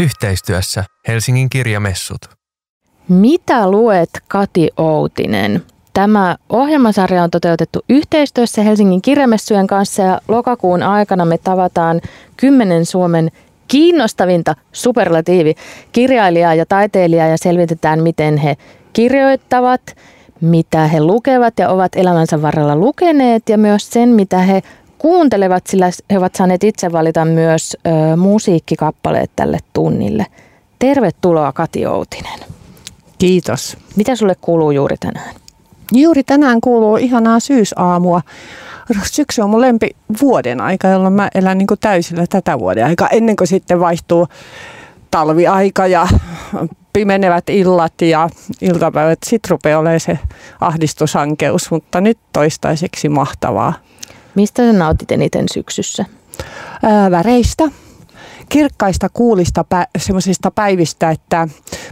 Yhteistyössä 0.00 0.84
Helsingin 1.08 1.50
kirjamessut. 1.50 2.18
Mitä 3.08 3.70
luet 3.70 4.10
Kati 4.28 4.70
Outinen? 4.76 5.62
Tämä 5.92 6.36
ohjelmasarja 6.48 7.22
on 7.22 7.30
toteutettu 7.30 7.80
yhteistyössä 7.88 8.62
Helsingin 8.62 9.02
kirjamessujen 9.02 9.66
kanssa 9.66 10.02
ja 10.02 10.20
lokakuun 10.28 10.82
aikana 10.82 11.24
me 11.24 11.38
tavataan 11.38 12.00
kymmenen 12.36 12.86
Suomen 12.86 13.30
kiinnostavinta 13.68 14.54
superlatiivi 14.72 15.54
kirjailijaa 15.92 16.54
ja 16.54 16.66
taiteilijaa 16.66 17.28
ja 17.28 17.38
selvitetään, 17.38 18.02
miten 18.02 18.36
he 18.36 18.56
kirjoittavat, 18.92 19.80
mitä 20.40 20.86
he 20.86 21.00
lukevat 21.00 21.58
ja 21.58 21.68
ovat 21.68 21.96
elämänsä 21.96 22.42
varrella 22.42 22.76
lukeneet 22.76 23.48
ja 23.48 23.58
myös 23.58 23.90
sen, 23.90 24.08
mitä 24.08 24.38
he 24.38 24.62
kuuntelevat, 25.00 25.66
sillä 25.66 25.90
he 26.10 26.18
ovat 26.18 26.34
saaneet 26.34 26.64
itse 26.64 26.92
valita 26.92 27.24
myös 27.24 27.76
ö, 27.86 28.16
musiikkikappaleet 28.16 29.30
tälle 29.36 29.58
tunnille. 29.72 30.26
Tervetuloa 30.78 31.52
Kati 31.52 31.86
Outinen. 31.86 32.40
Kiitos. 33.18 33.76
Mitä 33.96 34.16
sulle 34.16 34.34
kuuluu 34.40 34.70
juuri 34.70 34.96
tänään? 35.00 35.34
Juuri 35.92 36.22
tänään 36.22 36.60
kuuluu 36.60 36.96
ihanaa 36.96 37.40
syysaamua. 37.40 38.20
Syksy 39.02 39.40
on 39.40 39.50
mun 39.50 39.60
lempi 39.60 39.90
vuoden 40.20 40.60
aika, 40.60 40.88
jolloin 40.88 41.14
mä 41.14 41.28
elän 41.34 41.58
niin 41.58 41.66
kuin 41.66 41.80
täysillä 41.80 42.26
tätä 42.26 42.58
vuoden 42.58 42.86
aikaa, 42.86 43.08
ennen 43.08 43.36
kuin 43.36 43.48
sitten 43.48 43.80
vaihtuu 43.80 44.28
talviaika 45.10 45.86
ja 45.86 46.06
pimenevät 46.92 47.50
illat 47.50 48.02
ja 48.02 48.28
iltapäivät. 48.60 49.18
Sitten 49.26 49.50
rupeaa 49.50 49.80
olemaan 49.80 50.00
se 50.00 50.18
ahdistusankeus, 50.60 51.70
mutta 51.70 52.00
nyt 52.00 52.18
toistaiseksi 52.32 53.08
mahtavaa. 53.08 53.72
Mistä 54.34 54.62
sä 54.62 54.72
nautit 54.72 55.10
eniten 55.10 55.44
syksyssä? 55.52 56.04
Ää, 56.82 57.10
väreistä, 57.10 57.64
kirkkaista 58.48 59.08
kuulista 59.08 59.64
pä- 59.74 59.90
semmoisista 59.98 60.50
päivistä, 60.50 61.10
että 61.10 61.48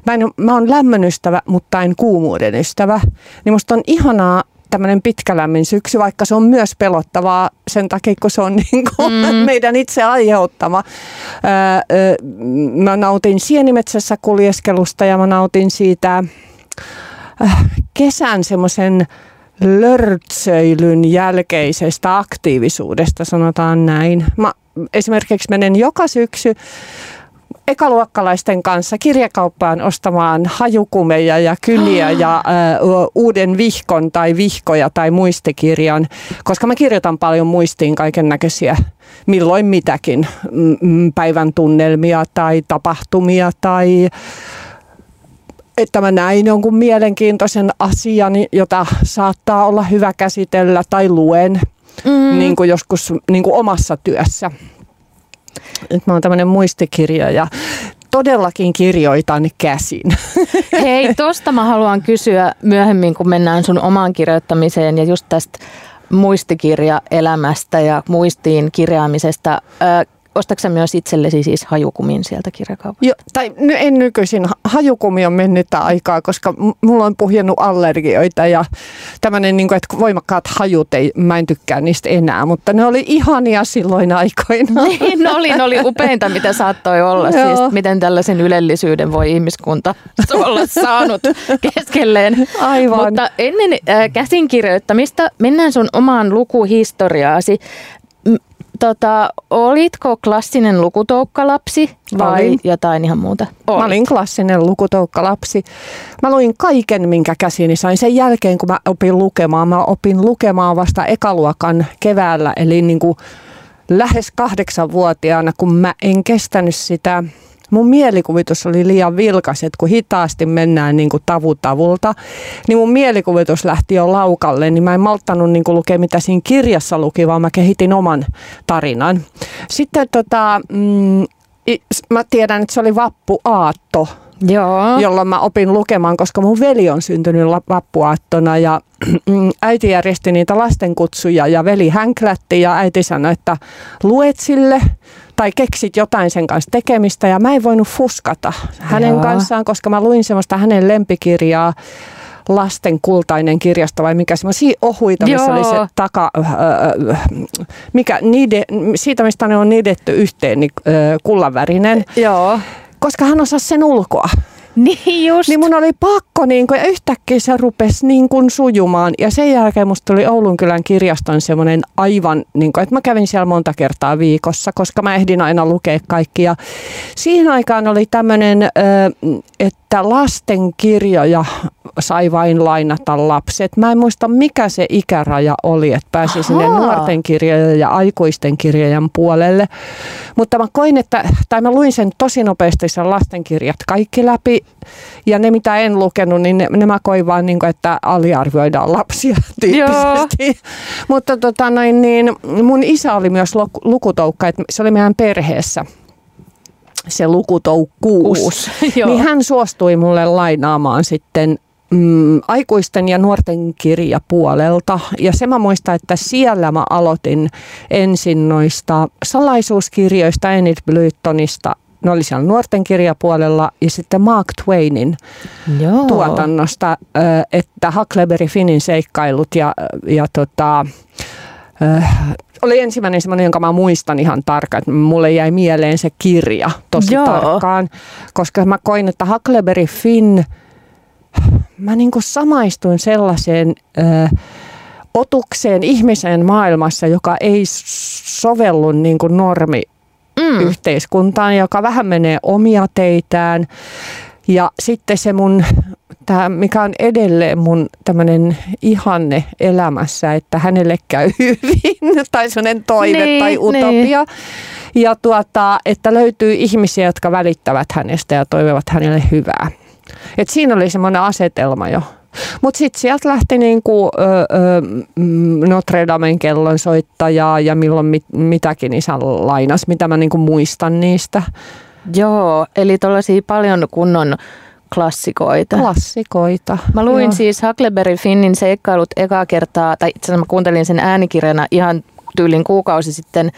mä, 0.06 0.14
en, 0.14 0.20
mä 0.36 0.54
oon 0.54 0.70
lämmön 0.70 1.04
ystävä, 1.04 1.42
mutta 1.46 1.82
en 1.82 1.96
kuumuuden 1.96 2.54
ystävä. 2.54 3.00
Niin 3.44 3.52
musta 3.52 3.74
on 3.74 3.82
ihanaa 3.86 4.44
tämmöinen 4.70 5.02
pitkälämmin 5.02 5.66
syksy, 5.66 5.98
vaikka 5.98 6.24
se 6.24 6.34
on 6.34 6.42
myös 6.42 6.76
pelottavaa 6.78 7.50
sen 7.70 7.88
takia, 7.88 8.14
kun 8.22 8.30
se 8.30 8.40
on 8.40 8.56
niin 8.72 8.84
kuin 8.96 9.12
mm. 9.12 9.36
meidän 9.36 9.76
itse 9.76 10.02
aiheuttama. 10.02 10.84
Öö, 11.94 12.14
mä 12.74 12.96
nautin 12.96 13.40
sienimetsässä 13.40 14.16
kuljeskelusta 14.22 15.04
ja 15.04 15.18
mä 15.18 15.26
nautin 15.26 15.70
siitä 15.70 16.24
äh, 17.42 17.64
kesän 17.94 18.44
semmoisen 18.44 19.06
lörtsöilyn 19.60 21.04
jälkeisestä 21.04 22.18
aktiivisuudesta, 22.18 23.24
sanotaan 23.24 23.86
näin. 23.86 24.24
Mä 24.36 24.52
esimerkiksi 24.94 25.50
menen 25.50 25.76
joka 25.76 26.08
syksy 26.08 26.54
ekaluokkalaisten 27.68 28.62
kanssa 28.62 28.98
kirjakauppaan 28.98 29.82
ostamaan 29.82 30.42
hajukumeja 30.46 31.38
ja 31.38 31.54
kyliä 31.64 32.10
ja 32.24 32.44
uh, 32.82 33.10
uuden 33.14 33.56
vihkon 33.56 34.12
tai 34.12 34.36
vihkoja 34.36 34.90
tai 34.90 35.10
muistikirjan, 35.10 36.06
koska 36.44 36.66
mä 36.66 36.74
kirjoitan 36.74 37.18
paljon 37.18 37.46
muistiin 37.46 37.94
kaiken 37.94 38.28
näköisiä 38.28 38.76
milloin 39.26 39.66
mitäkin 39.66 40.26
päivän 41.14 41.52
tunnelmia 41.52 42.24
tai 42.34 42.62
tapahtumia 42.68 43.50
tai 43.60 44.08
että 45.78 46.00
mä 46.00 46.12
näin 46.12 46.46
jonkun 46.46 46.76
mielenkiintoisen 46.76 47.70
asian, 47.78 48.32
jota 48.52 48.86
saattaa 49.02 49.66
olla 49.66 49.82
hyvä 49.82 50.12
käsitellä 50.16 50.82
tai 50.90 51.08
luen 51.08 51.60
mm. 52.04 52.38
niin 52.38 52.56
kuin 52.56 52.68
joskus 52.68 53.12
niin 53.30 53.42
kuin 53.42 53.54
omassa 53.54 53.96
työssä. 53.96 54.50
Nyt 55.90 56.06
mä 56.06 56.12
oon 56.12 56.22
tämmöinen 56.22 56.48
muistikirja 56.48 57.30
ja 57.30 57.46
todellakin 58.10 58.72
kirjoitan 58.72 59.50
käsin. 59.58 60.02
Hei, 60.82 61.14
tosta 61.14 61.52
mä 61.52 61.64
haluan 61.64 62.02
kysyä 62.02 62.52
myöhemmin, 62.62 63.14
kun 63.14 63.28
mennään 63.28 63.64
sun 63.64 63.80
omaan 63.80 64.12
kirjoittamiseen 64.12 64.98
ja 64.98 65.04
just 65.04 65.26
tästä 65.28 65.58
muistikirjaelämästä 66.10 67.80
ja 67.80 68.02
muistiin 68.08 68.68
kirjaamisesta. 68.72 69.62
Ostatko 70.38 70.68
myös 70.68 70.94
itsellesi 70.94 71.42
siis 71.42 71.64
hajukumin 71.64 72.24
sieltä 72.24 72.50
kirjakaupasta? 72.50 73.06
Joo, 73.06 73.14
tai 73.32 73.52
en 73.58 73.94
nykyisin. 73.94 74.46
Hajukumi 74.64 75.26
on 75.26 75.32
mennyttä 75.32 75.78
aikaa, 75.78 76.22
koska 76.22 76.54
mulla 76.80 77.04
on 77.04 77.16
puhjennut 77.16 77.56
allergioita 77.60 78.46
ja 78.46 78.64
tämmöinen, 79.20 79.56
niin 79.56 79.68
kuin, 79.68 79.76
että 79.76 79.98
voimakkaat 79.98 80.44
hajut, 80.46 80.94
ei, 80.94 81.12
mä 81.16 81.38
en 81.38 81.46
tykkää 81.46 81.80
niistä 81.80 82.08
enää, 82.08 82.46
mutta 82.46 82.72
ne 82.72 82.84
oli 82.84 83.04
ihania 83.06 83.64
silloin 83.64 84.12
aikoina. 84.12 84.84
Niin, 84.88 85.18
ne 85.18 85.30
oli, 85.30 85.48
ne 85.48 85.62
oli 85.62 85.80
upeinta, 85.84 86.28
mitä 86.28 86.52
saattoi 86.52 87.02
olla. 87.02 87.32
siis, 87.32 87.72
miten 87.72 88.00
tällaisen 88.00 88.40
ylellisyyden 88.40 89.12
voi 89.12 89.32
ihmiskunta 89.32 89.94
olla 90.34 90.66
saanut 90.66 91.20
keskelleen. 91.60 92.48
Aivan. 92.60 93.04
Mutta 93.04 93.30
ennen 93.38 93.78
äh, 93.88 94.10
käsinkirjoittamista 94.12 95.28
mennään 95.38 95.72
sun 95.72 95.88
omaan 95.92 96.34
lukuhistoriaasi. 96.34 97.58
Tota, 98.78 99.30
olitko 99.50 100.16
klassinen 100.16 100.80
lukutoukkkalapsi 100.80 101.90
vai 102.18 102.46
olin. 102.46 102.60
jotain 102.64 103.04
ihan 103.04 103.18
muuta? 103.18 103.46
Olit. 103.66 103.78
Mä 103.78 103.86
olin 103.86 104.06
klassinen 104.06 104.66
lukutoukkkalapsi. 104.66 105.64
Mä 106.22 106.30
luin 106.30 106.54
kaiken, 106.58 107.08
minkä 107.08 107.34
käsini 107.38 107.76
sain. 107.76 107.98
Sen 107.98 108.14
jälkeen, 108.14 108.58
kun 108.58 108.68
mä 108.68 108.78
opin 108.88 109.18
lukemaan, 109.18 109.68
mä 109.68 109.84
opin 109.84 110.20
lukemaan 110.20 110.76
vasta 110.76 111.06
ekaluokan 111.06 111.86
keväällä, 112.00 112.52
eli 112.56 112.82
niin 112.82 112.98
kuin 112.98 113.16
lähes 113.88 114.32
kahdeksanvuotiaana, 114.36 115.52
kun 115.58 115.74
mä 115.74 115.94
en 116.02 116.24
kestänyt 116.24 116.74
sitä 116.74 117.24
mun 117.70 117.88
mielikuvitus 117.88 118.66
oli 118.66 118.86
liian 118.86 119.16
vilkas, 119.16 119.64
että 119.64 119.76
kun 119.78 119.88
hitaasti 119.88 120.46
mennään 120.46 120.96
niin 120.96 121.08
kuin 121.08 121.22
tavu 121.26 121.54
tavulta, 121.54 122.14
niin 122.68 122.78
mun 122.78 122.90
mielikuvitus 122.90 123.64
lähti 123.64 123.94
jo 123.94 124.12
laukalle, 124.12 124.70
niin 124.70 124.84
mä 124.84 124.94
en 124.94 125.00
malttanut 125.00 125.50
niin 125.50 125.64
kuin 125.64 125.74
lukea 125.74 125.98
mitä 125.98 126.20
siinä 126.20 126.40
kirjassa 126.44 126.98
luki, 126.98 127.26
vaan 127.26 127.42
mä 127.42 127.50
kehitin 127.50 127.92
oman 127.92 128.24
tarinan. 128.66 129.20
Sitten 129.70 130.08
tota, 130.12 130.60
mm, 130.72 131.26
mä 132.10 132.24
tiedän, 132.30 132.62
että 132.62 132.74
se 132.74 132.80
oli 132.80 132.94
vappu 132.94 133.40
Aatto, 133.44 134.08
Joo. 134.42 134.98
jolloin 134.98 135.28
mä 135.28 135.40
opin 135.40 135.72
lukemaan, 135.72 136.16
koska 136.16 136.40
mun 136.40 136.60
veli 136.60 136.90
on 136.90 137.02
syntynyt 137.02 137.48
vappuaattona 137.68 138.58
ja 138.58 138.80
äiti 139.62 139.90
järjesti 139.90 140.32
niitä 140.32 140.58
lastenkutsuja 140.58 141.46
ja 141.46 141.64
veli 141.64 141.88
hänklätti 141.88 142.60
ja 142.60 142.76
äiti 142.76 143.02
sanoi, 143.02 143.32
että 143.32 143.56
luet 144.02 144.36
sille 144.38 144.80
tai 145.38 145.50
keksit 145.56 145.96
jotain 145.96 146.30
sen 146.30 146.46
kanssa 146.46 146.70
tekemistä 146.70 147.28
ja 147.28 147.38
mä 147.38 147.54
en 147.54 147.62
voinut 147.62 147.88
fuskata 147.88 148.52
hänen 148.78 149.10
Joo. 149.10 149.20
kanssaan, 149.20 149.64
koska 149.64 149.90
mä 149.90 150.00
luin 150.00 150.24
semmoista 150.24 150.56
hänen 150.56 150.88
lempikirjaa 150.88 151.72
lasten 152.48 152.98
kultainen 153.02 153.58
kirjasto 153.58 154.02
vai 154.02 154.14
mikä 154.14 154.36
semmoisia 154.36 154.72
ohuita, 154.82 155.26
missä 155.26 155.46
Joo. 155.46 155.56
oli 155.56 155.64
se 155.64 155.92
taka, 155.94 156.30
äh, 156.38 157.24
mikä 157.92 158.18
niide, 158.22 158.64
siitä 158.94 159.22
mistä 159.22 159.48
ne 159.48 159.56
on 159.56 159.68
niidetty 159.68 160.12
yhteen, 160.12 160.60
niin 160.60 160.70
äh, 160.78 160.94
kullanvärinen. 161.22 162.04
Joo. 162.16 162.60
Koska 162.98 163.24
hän 163.24 163.40
osasi 163.40 163.66
sen 163.66 163.84
ulkoa. 163.84 164.28
Niin 164.84 165.26
just. 165.26 165.48
Niin 165.48 165.60
mun 165.60 165.74
oli 165.74 165.90
pakko, 166.00 166.46
niin 166.46 166.66
kuin, 166.66 166.80
ja 166.80 166.86
yhtäkkiä 166.86 167.40
se 167.40 167.56
rupesi 167.56 168.06
niin 168.06 168.28
kuin 168.28 168.50
sujumaan. 168.50 169.14
Ja 169.18 169.30
sen 169.30 169.52
jälkeen 169.52 169.88
musta 169.88 170.12
tuli 170.12 170.26
Oulunkylän 170.26 170.84
kirjaston 170.84 171.40
semmoinen 171.40 171.80
aivan, 171.96 172.44
niin 172.54 172.72
kuin, 172.72 172.82
että 172.82 172.94
mä 172.94 173.00
kävin 173.00 173.26
siellä 173.26 173.46
monta 173.46 173.72
kertaa 173.76 174.18
viikossa, 174.18 174.70
koska 174.74 175.02
mä 175.02 175.14
ehdin 175.14 175.42
aina 175.42 175.66
lukea 175.66 175.98
kaikki. 176.08 176.42
Ja 176.42 176.56
siihen 177.16 177.48
aikaan 177.48 177.88
oli 177.88 178.06
tämmöinen, 178.10 178.68
että 179.60 179.87
lasten 180.02 180.60
kirjoja 180.76 181.44
sai 181.98 182.32
vain 182.32 182.64
lainata 182.64 183.28
lapset. 183.28 183.76
Mä 183.76 183.92
en 183.92 183.98
muista 183.98 184.28
mikä 184.28 184.68
se 184.68 184.86
ikäraja 184.88 185.54
oli, 185.62 185.92
että 185.92 186.08
pääsi 186.12 186.38
Aha. 186.38 186.42
sinne 186.42 186.68
nuorten 186.68 187.22
kirjojen 187.22 187.78
ja 187.78 187.88
aikuisten 187.88 188.56
kirjojen 188.56 189.10
puolelle. 189.12 189.68
Mutta 190.36 190.58
mä 190.58 190.66
koin, 190.72 190.96
että, 190.96 191.28
tai 191.48 191.60
mä 191.60 191.70
luin 191.70 191.92
sen 191.92 192.10
tosi 192.18 192.44
nopeasti 192.44 192.88
sen 192.88 193.10
lastenkirjat 193.10 193.76
kaikki 193.86 194.26
läpi. 194.26 194.60
Ja 195.26 195.38
ne 195.38 195.50
mitä 195.50 195.76
en 195.78 195.98
lukenut, 195.98 196.42
niin 196.42 196.58
ne, 196.58 196.68
ne 196.70 196.86
mä 196.86 196.98
koin 197.02 197.26
vaan, 197.26 197.46
niin 197.46 197.58
kuin, 197.58 197.70
että 197.70 197.98
aliarvioidaan 198.02 198.92
lapsia 198.92 199.36
tyyppisesti. 199.60 200.60
Mutta 201.08 201.36
tota 201.36 201.70
noin, 201.70 202.02
niin 202.02 202.36
mun 202.62 202.82
isä 202.82 203.14
oli 203.14 203.30
myös 203.30 203.54
lukutoukka, 203.84 204.48
että 204.48 204.62
se 204.70 204.82
oli 204.82 204.90
meidän 204.90 205.14
perheessä 205.14 205.84
se 207.08 207.28
lukutoukkuus, 207.28 208.70
niin 209.06 209.18
hän 209.18 209.44
suostui 209.44 209.96
mulle 209.96 210.24
lainaamaan 210.24 211.04
sitten 211.04 211.58
mm, 211.90 212.40
aikuisten 212.48 213.08
ja 213.08 213.18
nuorten 213.18 213.74
kirjapuolelta. 213.74 215.00
Ja 215.18 215.32
se 215.32 215.46
mä 215.46 215.58
muistan, 215.58 215.94
että 215.94 216.16
siellä 216.16 216.72
mä 216.72 216.84
aloitin 216.90 217.48
ensin 217.90 218.48
noista 218.48 219.08
salaisuuskirjoista 219.24 220.52
Enid 220.52 220.76
Blytonista. 220.86 221.76
Ne 222.04 222.10
oli 222.10 222.22
siellä 222.22 222.44
nuorten 222.44 222.84
kirjapuolella 222.84 223.70
ja 223.80 223.90
sitten 223.90 224.20
Mark 224.20 224.46
Twainin 224.64 225.16
Joo. 225.80 226.04
tuotannosta, 226.04 226.96
että 227.52 227.92
Huckleberry 227.96 228.46
Finnin 228.46 228.80
seikkailut 228.80 229.54
ja, 229.54 229.74
ja 230.06 230.26
tota, 230.32 230.86
äh, 231.82 232.34
oli 232.62 232.80
ensimmäinen 232.80 233.20
semmoinen, 233.20 233.44
jonka 233.44 233.60
mä 233.60 233.72
muistan 233.72 234.18
ihan 234.18 234.42
tarkkaan, 234.46 234.78
että 234.78 234.90
mulle 234.90 235.32
jäi 235.32 235.50
mieleen 235.50 235.98
se 235.98 236.08
kirja 236.18 236.70
tosi 236.90 237.14
Joo. 237.14 237.26
tarkkaan, 237.26 237.88
koska 238.34 238.64
mä 238.64 238.78
koin, 238.82 239.08
että 239.08 239.24
Huckleberry 239.24 239.86
Finn, 239.86 240.44
mä 241.78 241.96
niin 241.96 242.10
kuin 242.10 242.22
samaistuin 242.22 242.98
sellaiseen 242.98 243.74
äh, 243.98 244.30
otukseen 245.14 245.82
ihmisen 245.82 246.46
maailmassa, 246.46 247.06
joka 247.06 247.36
ei 247.40 247.62
sovellu 248.24 248.92
niin 248.92 249.18
kuin 249.18 249.36
normi 249.36 249.82
Mm. 250.40 250.60
yhteiskuntaan, 250.60 251.56
joka 251.56 251.82
vähän 251.82 252.06
menee 252.06 252.38
omia 252.42 252.86
teitään. 252.94 253.66
Ja 254.48 254.70
sitten 254.80 255.18
se 255.18 255.32
mun, 255.32 255.64
tää, 256.26 256.48
mikä 256.48 256.82
on 256.82 256.92
edelleen 256.98 257.58
mun 257.58 257.88
tämmöinen 258.04 258.56
ihanne 258.82 259.44
elämässä, 259.60 260.34
että 260.34 260.58
hänelle 260.58 260.96
käy 261.08 261.30
hyvin, 261.38 262.24
tai 262.32 262.50
sellainen 262.50 262.84
toive 262.84 263.24
Niin, 263.26 263.42
tai 263.42 263.58
utopia. 263.58 264.24
Ja 264.94 265.16
tuota, 265.16 265.78
että 265.86 266.14
löytyy 266.14 266.52
ihmisiä, 266.52 267.06
jotka 267.06 267.30
välittävät 267.30 267.92
hänestä 267.92 268.34
ja 268.34 268.46
toivovat 268.46 268.84
hänelle 268.90 269.22
hyvää. 269.30 269.70
Et 270.38 270.48
siinä 270.48 270.74
oli 270.74 270.90
semmoinen 270.90 271.22
asetelma 271.22 271.88
jo. 271.88 272.02
Mutta 272.62 272.78
sitten 272.78 273.00
sieltä 273.00 273.28
lähti 273.28 273.58
niinku, 273.58 274.08
ö, 274.18 274.22
ö, 274.22 275.04
mm, 275.14 275.68
Notre 275.68 276.06
Damen 276.06 276.38
kellonsoittaja 276.38 277.60
ja 277.60 277.74
milloin 277.74 278.06
mit, 278.06 278.24
mitäkin 278.32 278.92
isän 278.92 279.46
lainas, 279.46 279.86
mitä 279.86 280.08
mä 280.08 280.16
niinku 280.16 280.38
muistan 280.38 281.00
niistä. 281.00 281.42
Joo, 282.16 282.66
eli 282.76 282.98
tuollaisia 282.98 283.42
paljon 283.46 283.86
kunnon 283.90 284.36
klassikoita. 284.94 285.76
Klassikoita. 285.76 286.78
Mä 286.94 287.04
luin 287.04 287.22
Joo. 287.24 287.32
siis 287.32 287.62
Huckleberry 287.62 288.16
Finnin 288.16 288.54
seikkailut 288.56 289.08
ekaa 289.16 289.46
kertaa, 289.46 289.96
tai 289.96 290.08
itse 290.08 290.26
asiassa 290.26 290.38
mä 290.40 290.44
kuuntelin 290.48 290.86
sen 290.86 290.98
äänikirjana 290.98 291.66
ihan 291.70 292.04
tyylin 292.36 292.64
kuukausi 292.64 293.12
sitten. 293.12 293.52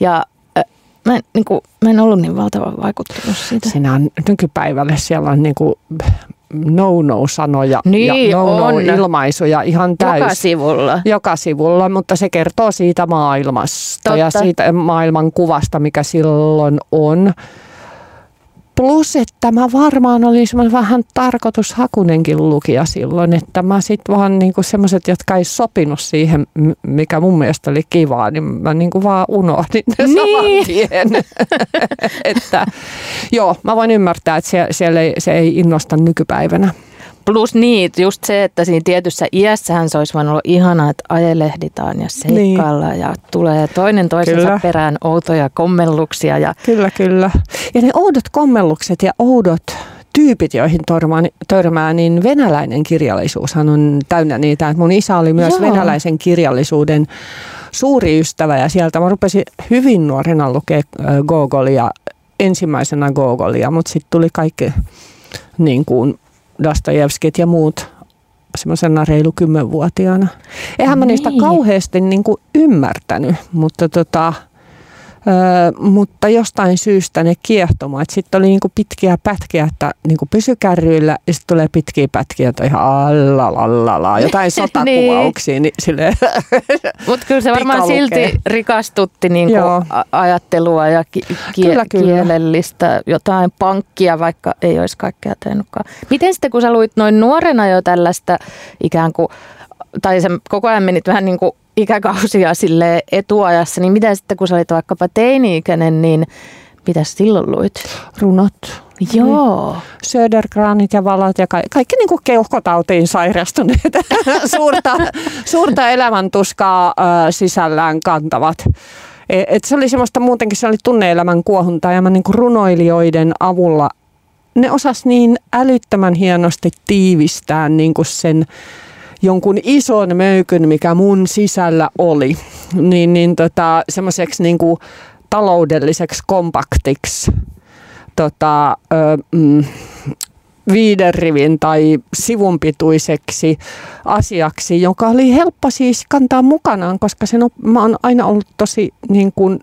Ja 0.00 0.24
äh, 0.58 0.64
mä, 1.04 1.16
en, 1.16 1.22
niin 1.34 1.44
kuin, 1.44 1.60
mä 1.84 1.90
en 1.90 2.00
ollut 2.00 2.20
niin 2.20 2.36
valtavan 2.36 2.76
vaikuttunut 2.82 3.36
siitä. 3.36 3.68
Siinä 3.68 3.92
on 3.92 4.08
nykypäivälle 4.28 4.96
siellä 4.96 5.30
on 5.30 5.42
niinku 5.42 5.78
no-no-sanoja 6.54 7.80
Niin, 7.84 8.30
ja 8.30 8.40
on. 8.40 8.60
no-no-ilmaisuja 8.60 9.62
ihan 9.62 9.96
täys. 9.98 10.20
Joka 10.20 10.34
sivulla. 10.34 11.00
joka 11.04 11.36
sivulla, 11.36 11.88
mutta 11.88 12.16
se 12.16 12.30
kertoo 12.30 12.72
siitä 12.72 13.06
maailmasta 13.06 14.00
Totta. 14.04 14.16
ja 14.16 14.30
siitä 14.30 14.72
maailman 14.72 15.32
kuvasta, 15.32 15.78
mikä 15.78 16.02
silloin 16.02 16.78
on. 16.92 17.32
Plus, 18.78 19.16
että 19.16 19.52
mä 19.52 19.68
varmaan 19.72 20.24
olin 20.24 20.46
semmoinen 20.46 20.72
vähän 20.72 21.02
tarkoitushakunenkin 21.14 22.36
lukija 22.50 22.84
silloin, 22.84 23.32
että 23.32 23.62
mä 23.62 23.80
sitten 23.80 24.16
vaan 24.16 24.38
niinku 24.38 24.62
semmoiset, 24.62 25.08
jotka 25.08 25.36
ei 25.36 25.44
sopinut 25.44 26.00
siihen, 26.00 26.46
mikä 26.82 27.20
mun 27.20 27.38
mielestä 27.38 27.70
oli 27.70 27.82
kivaa, 27.90 28.30
niin 28.30 28.44
mä 28.44 28.74
niinku 28.74 29.02
vaan 29.02 29.24
unohdin 29.28 29.82
ne 29.98 30.04
Niin. 30.06 30.16
saman 30.16 30.66
tien. 30.66 31.24
että, 32.24 32.66
joo, 33.32 33.56
mä 33.62 33.76
voin 33.76 33.90
ymmärtää, 33.90 34.36
että 34.36 34.50
se, 34.50 34.66
siellä 34.70 35.00
ei, 35.00 35.14
se 35.18 35.32
ei 35.32 35.58
innosta 35.58 35.96
nykypäivänä. 35.96 36.74
Plus 37.32 37.54
niin, 37.54 37.90
just 37.96 38.24
se, 38.24 38.44
että 38.44 38.64
siinä 38.64 38.80
tietyssä 38.84 39.26
iässähän 39.32 39.88
se 39.88 39.98
olisi 39.98 40.14
voinut 40.14 40.30
olla 40.30 40.40
ihanaa, 40.44 40.90
että 40.90 41.04
ajelehditaan 41.08 42.00
ja 42.00 42.08
seikkaillaan 42.08 42.98
ja 42.98 43.14
tulee 43.30 43.68
toinen 43.68 44.08
toisensa 44.08 44.46
Kyllä. 44.46 44.60
perään 44.62 44.96
outoja 45.04 45.50
kommelluksia. 45.54 46.38
Ja 46.38 46.54
Kyllä, 46.64 46.90
kyllä. 46.90 47.30
Ja 47.74 47.82
ne 47.82 47.90
oudot 47.94 48.28
kommellukset 48.32 49.02
ja 49.02 49.12
oudot 49.18 49.62
tyypit, 50.12 50.54
joihin 50.54 50.80
törmää, 50.86 51.22
törmää, 51.48 51.92
niin 51.92 52.22
venäläinen 52.22 52.82
kirjallisuushan 52.82 53.68
on 53.68 53.98
täynnä 54.08 54.38
niitä. 54.38 54.68
Että 54.68 54.80
mun 54.80 54.92
isä 54.92 55.18
oli 55.18 55.32
myös 55.32 55.52
Joo. 55.52 55.60
venäläisen 55.60 56.18
kirjallisuuden 56.18 57.06
suuri 57.70 58.20
ystävä 58.20 58.58
ja 58.58 58.68
sieltä 58.68 59.00
mä 59.00 59.08
rupesin 59.08 59.42
hyvin 59.70 60.06
nuorena 60.06 60.52
lukea 60.52 60.82
Gogolia, 61.26 61.90
ensimmäisenä 62.40 63.12
Gogolia, 63.12 63.70
mutta 63.70 63.92
sitten 63.92 64.10
tuli 64.10 64.28
kaikki 64.32 64.72
niin 65.58 65.84
kuin 65.84 66.18
Dostojevskit 66.62 67.38
ja 67.38 67.46
muut 67.46 67.86
semmoisena 68.58 69.04
reilu 69.04 69.32
kymmenvuotiaana. 69.32 70.26
Eihän 70.78 70.98
mä 70.98 71.04
niistä 71.04 71.30
Niin. 71.30 71.40
kauheasti 71.40 72.00
niin 72.00 72.24
kuin 72.24 72.36
ymmärtänyt, 72.54 73.36
mutta 73.52 73.88
tota, 73.88 74.32
Öö, 75.26 75.34
mutta 75.80 76.28
jostain 76.28 76.78
syystä 76.78 77.22
ne 77.24 77.34
kiehtomaa. 77.42 78.02
Sitten 78.10 78.38
oli 78.38 78.46
niinku 78.46 78.68
pitkiä 78.74 79.18
pätkiä, 79.22 79.68
että 79.72 79.90
niinku 80.08 80.26
pysy 80.30 80.56
kärryillä 80.56 81.16
ja 81.26 81.32
sitten 81.34 81.54
tulee 81.54 81.68
pitkiä 81.72 82.08
pätkiä, 82.12 82.48
että 82.48 82.64
ihan 82.64 82.80
allalalala, 82.84 84.20
jotain 84.20 84.50
sotakuvauksia. 84.60 85.60
niin 85.60 85.72
silleen, 85.82 86.14
Mutta 87.06 87.26
kyllä 87.26 87.40
se 87.40 87.50
varmaan 87.52 87.86
silti 87.86 88.40
rikastutti 88.46 89.28
niinku 89.28 89.56
Joo. 89.56 89.82
a- 89.90 90.04
ajattelua 90.12 90.88
ja 90.88 91.04
ki- 91.04 91.20
kie- 91.28 91.36
Kyllä, 91.68 91.84
kyllä. 91.90 92.04
kielellistä 92.14 93.02
jotain 93.06 93.50
pankkia, 93.58 94.18
vaikka 94.18 94.54
ei 94.62 94.78
olisi 94.80 94.96
kaikkea 94.98 95.34
tehnytkaan. 95.44 95.84
Miten 96.10 96.34
sitten, 96.34 96.50
kun 96.50 96.62
sä 96.62 96.72
luit 96.72 96.92
noin 96.96 97.20
nuorena 97.20 97.68
jo 97.68 97.82
tällaista 97.82 98.38
ikään 98.82 99.12
kuin, 99.12 99.28
tai 100.02 100.20
sä 100.20 100.28
koko 100.48 100.68
ajan 100.68 100.82
menit 100.82 101.06
vähän 101.06 101.24
niin 101.24 101.38
kuin 101.38 101.52
ikäkausia 101.78 102.54
sille 102.54 103.02
etuajassa, 103.12 103.80
niin 103.80 103.92
mitä 103.92 104.14
sitten, 104.14 104.36
kun 104.36 104.48
sä 104.48 104.54
olit 104.54 104.70
vaikkapa 104.70 105.08
teini-ikäinen, 105.14 106.02
niin 106.02 106.26
mitä 106.86 107.04
silloin 107.04 107.50
luit? 107.50 107.74
runot. 108.18 108.82
Joo. 109.12 109.76
Södergranit 110.02 110.92
ja 110.92 111.04
valot 111.04 111.38
ja 111.38 111.46
ka- 111.46 111.62
kaikki 111.72 111.96
niin 111.96 112.08
kuin 112.08 112.20
keuhkotautiin 112.24 113.06
sairastuneet 113.08 113.80
suurta, 114.56 114.96
suurta 115.44 115.90
elämäntuskaa 115.90 116.88
äh, 116.88 117.04
sisällään 117.30 118.00
kantavat. 118.00 118.56
E- 119.28 119.44
Et 119.48 119.64
se 119.64 119.74
oli 119.74 119.88
semmoista 119.88 120.20
muutenkin, 120.20 120.56
se 120.56 120.66
oli 120.66 120.76
tunneelämän 120.84 121.44
kuohuntaa 121.44 121.92
ja 121.92 122.02
mä 122.02 122.10
niin 122.10 122.22
kuin 122.22 122.34
runoilijoiden 122.34 123.32
avulla 123.40 123.88
ne 124.54 124.70
osas 124.70 125.04
niin 125.04 125.36
älyttömän 125.52 126.14
hienosti 126.14 126.70
tiivistää 126.86 127.68
niin 127.68 127.94
kuin 127.94 128.06
sen 128.06 128.44
jonkun 129.22 129.58
ison 129.62 130.16
möykyn, 130.16 130.68
mikä 130.68 130.94
mun 130.94 131.26
sisällä 131.26 131.90
oli, 131.98 132.36
niin, 132.74 133.12
niin 133.12 133.36
tota, 133.36 133.82
semmoiseksi 133.88 134.42
niin 134.42 134.58
kuin 134.58 134.76
taloudelliseksi 135.30 136.22
kompaktiksi 136.26 137.32
tota, 138.16 138.70
ö, 138.70 139.18
mm, 139.32 139.64
viiden 140.72 141.14
rivin 141.14 141.58
tai 141.58 141.98
sivun 142.14 142.60
pituiseksi 142.60 143.58
asiaksi, 144.04 144.82
joka 144.82 145.08
oli 145.08 145.34
helppo 145.34 145.70
siis 145.70 146.04
kantaa 146.08 146.42
mukanaan, 146.42 146.98
koska 146.98 147.26
sen 147.26 147.42
op- 147.42 147.52
mä 147.62 147.82
oon 147.82 147.96
aina 148.02 148.26
ollut 148.26 148.46
tosi 148.56 148.94
niin 149.08 149.32
kuin, 149.34 149.60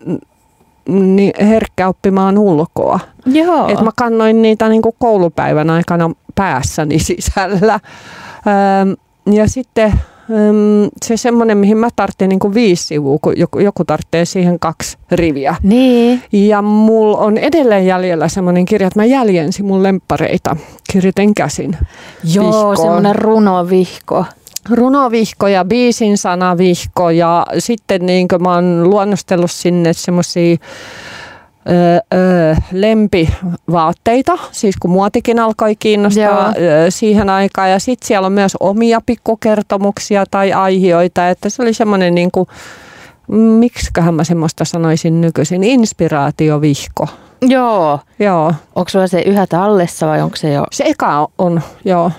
niin 0.88 1.32
herkkä 1.40 1.88
oppimaan 1.88 2.38
ulkoa. 2.38 3.00
Joo. 3.26 3.68
Et 3.68 3.80
mä 3.80 3.90
kannoin 3.96 4.42
niitä 4.42 4.68
niin 4.68 4.82
kuin 4.82 4.94
koulupäivän 4.98 5.70
aikana 5.70 6.10
päässäni 6.34 6.98
sisällä. 6.98 7.80
Öm, 8.82 8.96
ja 9.32 9.48
sitten 9.48 9.92
öm, 10.30 10.90
se 11.04 11.16
semmoinen, 11.16 11.58
mihin 11.58 11.76
mä 11.76 11.88
tarvitsin 11.96 12.28
niin 12.28 12.54
viisi 12.54 12.86
sivua, 12.86 13.18
kun 13.22 13.38
joku, 13.38 13.58
joku 13.58 13.84
tarvitsee 13.84 14.24
siihen 14.24 14.58
kaksi 14.58 14.98
riviä. 15.10 15.56
Niin. 15.62 16.22
Ja 16.32 16.62
mulla 16.62 17.18
on 17.18 17.38
edelleen 17.38 17.86
jäljellä 17.86 18.28
semmoinen 18.28 18.64
kirja, 18.64 18.86
että 18.86 19.00
mä 19.00 19.04
jäljensin 19.04 19.66
mun 19.66 19.82
lemppareita. 19.82 20.56
Kirjoitin 20.92 21.34
käsin. 21.34 21.76
Joo, 22.34 22.44
Vihkoon. 22.44 22.76
semmoinen 22.76 23.16
runovihko. 23.16 24.24
Runovihko 24.70 25.48
ja 25.48 25.64
biisin 25.64 26.18
sanavihko 26.18 27.10
ja 27.10 27.46
sitten 27.58 28.06
niin 28.06 28.28
mä 28.40 28.54
oon 28.54 28.90
luonnostellut 28.90 29.50
sinne 29.50 29.92
semmoisia 29.92 30.56
lempivaatteita, 32.72 34.38
siis 34.52 34.76
kun 34.76 34.90
muotikin 34.90 35.38
alkoi 35.38 35.76
kiinnostaa 35.76 36.24
Joo. 36.24 36.54
siihen 36.88 37.30
aikaan. 37.30 37.70
Ja 37.70 37.78
sitten 37.78 38.06
siellä 38.06 38.26
on 38.26 38.32
myös 38.32 38.56
omia 38.60 39.00
pikkukertomuksia 39.06 40.24
tai 40.30 40.52
aihioita, 40.52 41.28
että 41.28 41.48
se 41.48 41.62
oli 41.62 41.72
semmoinen 41.72 42.14
niin 42.14 42.30
kuin, 42.30 42.48
miksiköhän 43.58 44.14
mä 44.14 44.24
semmoista 44.24 44.64
sanoisin 44.64 45.20
nykyisin, 45.20 45.64
inspiraatiovihko. 45.64 47.08
Joo. 47.42 48.00
Joo, 48.18 48.54
Onko 48.74 48.88
sulla 48.88 49.06
se 49.06 49.20
yhä 49.20 49.46
tallessa 49.46 50.06
vai 50.06 50.22
onko 50.22 50.36
se 50.36 50.52
jo 50.52 50.64
se 50.72 50.84
eka 50.84 51.28
on, 51.38 51.60
joo. 51.84 52.10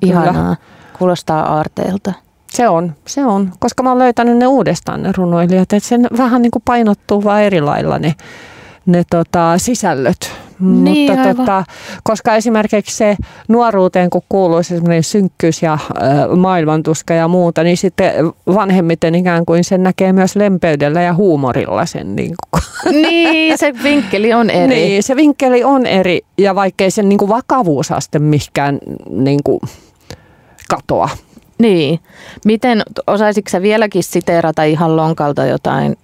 kyllä. 0.00 0.22
ihanaa? 0.22 0.56
Kuulostaa 0.98 1.54
aarteelta. 1.54 2.12
Se 2.48 2.68
on, 2.68 2.94
se 3.06 3.24
on, 3.26 3.52
koska 3.58 3.82
mä 3.82 3.88
oon 3.88 3.98
löytänyt 3.98 4.36
ne 4.36 4.46
uudestaan 4.46 5.02
ne 5.02 5.12
runoilijat, 5.16 5.72
että 5.72 5.88
sen 5.88 6.06
vähän 6.18 6.42
niin 6.42 6.50
kuin 6.50 6.62
painottuu 6.64 7.24
vaan 7.24 7.42
eri 7.42 7.60
lailla 7.60 7.98
ne, 7.98 8.14
ne 8.86 9.02
tota, 9.10 9.58
sisällöt. 9.58 10.32
Niin, 10.60 11.10
Mutta 11.12 11.22
aivan. 11.22 11.36
tota, 11.36 11.64
koska 12.02 12.34
esimerkiksi 12.34 12.96
se 12.96 13.16
nuoruuteen, 13.48 14.10
kun 14.10 14.22
kuuluu 14.28 14.62
se 14.62 14.68
semmoinen 14.74 15.02
synkkyys 15.02 15.62
ja 15.62 15.78
ö, 16.30 16.36
maailmantuska 16.36 17.14
ja 17.14 17.28
muuta, 17.28 17.62
niin 17.62 17.76
sitten 17.76 18.12
vanhemmiten 18.46 19.14
ikään 19.14 19.46
kuin 19.46 19.64
sen 19.64 19.82
näkee 19.82 20.12
myös 20.12 20.36
lempeydellä 20.36 21.02
ja 21.02 21.14
huumorilla 21.14 21.86
sen. 21.86 22.16
Niin, 22.16 22.34
kuin. 22.50 22.62
niin, 23.02 23.58
se 23.58 23.72
vinkkeli 23.82 24.34
on 24.34 24.50
eri. 24.50 24.74
niin 24.74 25.02
se 25.02 25.16
vinkkeli 25.16 25.64
on 25.64 25.86
eri 25.86 26.20
ja 26.38 26.54
vaikkei 26.54 26.90
sen 26.90 27.08
niin 27.08 27.18
kuin 27.18 27.28
vakavuusaste 27.28 28.18
mihinkään 28.18 28.78
niin 29.10 29.40
kuin 29.44 29.60
katoa. 30.68 31.08
Niin. 31.58 32.00
Miten, 32.44 32.82
osaisitko 33.06 33.50
sä 33.50 33.62
vieläkin 33.62 34.02
siteerata 34.02 34.64
ihan 34.64 34.96
lonkalta 34.96 35.46
jotain 35.46 35.96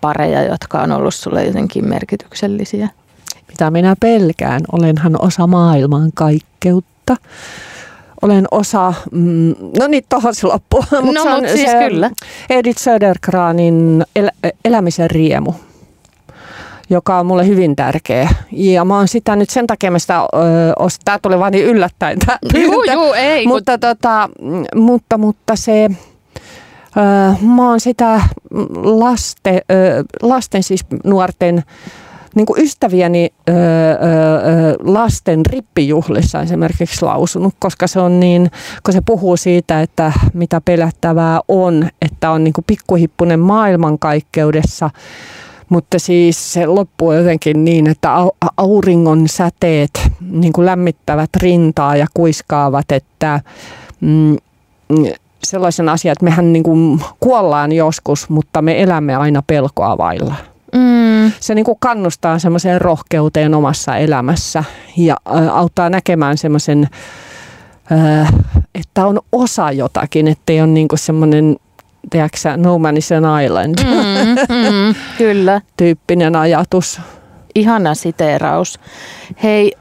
pareja, 0.00 0.42
jotka 0.42 0.82
on 0.82 0.92
ollut 0.92 1.14
sulle 1.14 1.44
jotenkin 1.44 1.88
merkityksellisiä? 1.88 2.88
Mitä 3.48 3.70
minä 3.70 3.96
pelkään? 4.00 4.60
Olenhan 4.72 5.16
osa 5.22 5.46
maailman 5.46 6.10
kaikkeutta. 6.14 7.16
Olen 8.22 8.44
osa, 8.50 8.94
mm, 9.12 9.54
no 9.78 9.86
niin, 9.86 10.04
tohon 10.08 10.34
se 10.34 10.46
loppu. 10.46 10.84
no, 10.90 11.02
mutta 11.02 11.48
siis 11.54 11.70
se 11.70 11.88
kyllä. 11.88 12.10
Edith 12.50 12.80
Södergranin 12.80 14.04
el, 14.16 14.30
elämisen 14.64 15.10
riemu 15.10 15.52
joka 16.90 17.18
on 17.18 17.26
mulle 17.26 17.46
hyvin 17.46 17.76
tärkeä. 17.76 18.28
Ja 18.52 18.84
mä 18.84 18.96
oon 18.96 19.08
sitä 19.08 19.36
nyt 19.36 19.50
sen 19.50 19.66
takia, 19.66 19.98
sitä, 19.98 20.20
ö, 20.20 20.26
tämä 21.04 21.18
tuli 21.18 21.38
vaan 21.38 21.52
niin 21.52 21.64
yllättäen 21.64 22.18
Juu, 22.54 22.84
juu, 22.92 23.12
ei. 23.12 23.46
Mutta, 23.46 23.72
kun... 23.72 23.80
tota, 23.80 24.28
mutta, 24.74 25.18
mutta 25.18 25.56
se, 25.56 25.90
mä 27.40 27.68
oon 27.68 27.80
sitä 27.80 28.20
laste, 28.74 29.62
lasten 30.22 30.62
siis 30.62 30.84
nuorten 31.04 31.62
niin 32.34 32.46
kuin 32.46 32.62
ystävieni 32.62 33.30
lasten 34.78 35.46
rippijuhlissa 35.46 36.40
esimerkiksi 36.40 37.04
lausunut, 37.04 37.54
koska 37.58 37.86
se 37.86 38.00
on 38.00 38.20
niin, 38.20 38.50
kun 38.84 38.94
se 38.94 39.00
puhuu 39.06 39.36
siitä, 39.36 39.82
että 39.82 40.12
mitä 40.34 40.60
pelättävää 40.64 41.40
on, 41.48 41.88
että 42.02 42.30
on 42.30 42.44
niin 42.44 42.52
kuin 42.52 42.64
pikkuhippunen 42.64 43.40
maailmankaikkeudessa, 43.40 44.90
mutta 45.68 45.98
siis 45.98 46.52
se 46.52 46.66
loppuu 46.66 47.12
jotenkin 47.12 47.64
niin, 47.64 47.86
että 47.86 48.10
auringon 48.56 49.28
säteet 49.28 50.00
niin 50.30 50.52
kuin 50.52 50.66
lämmittävät 50.66 51.30
rintaa 51.36 51.96
ja 51.96 52.06
kuiskaavat, 52.14 52.92
että 52.92 53.40
mm, 54.00 54.36
sellaisen 55.46 55.88
asian, 55.88 56.12
että 56.12 56.24
mehän 56.24 56.52
niin 56.52 56.62
kuin 56.62 57.00
kuollaan 57.20 57.72
joskus, 57.72 58.28
mutta 58.28 58.62
me 58.62 58.82
elämme 58.82 59.16
aina 59.16 59.42
pelkoa 59.46 59.98
vailla. 59.98 60.34
Mm. 60.72 61.32
Se 61.40 61.54
niin 61.54 61.64
kuin 61.64 61.78
kannustaa 61.80 62.38
semmoiseen 62.38 62.80
rohkeuteen 62.80 63.54
omassa 63.54 63.96
elämässä 63.96 64.64
ja 64.96 65.16
auttaa 65.52 65.90
näkemään 65.90 66.38
semmoisen, 66.38 66.88
että 68.74 69.06
on 69.06 69.20
osa 69.32 69.72
jotakin, 69.72 70.28
ettei 70.28 70.60
ole 70.60 70.66
niin 70.66 70.88
kuin 70.88 70.98
semmoinen 70.98 71.56
tiedätkö, 72.10 72.56
no 72.56 72.78
man 72.78 72.96
is 72.96 73.12
an 73.12 73.42
island. 73.44 73.74
Mm, 73.84 74.56
mm, 74.56 74.94
kyllä. 75.18 75.60
Tyyppinen 75.76 76.36
ajatus. 76.36 77.00
Ihana 77.54 77.94
siteeraus. 77.94 78.80
Hei, 79.42 79.72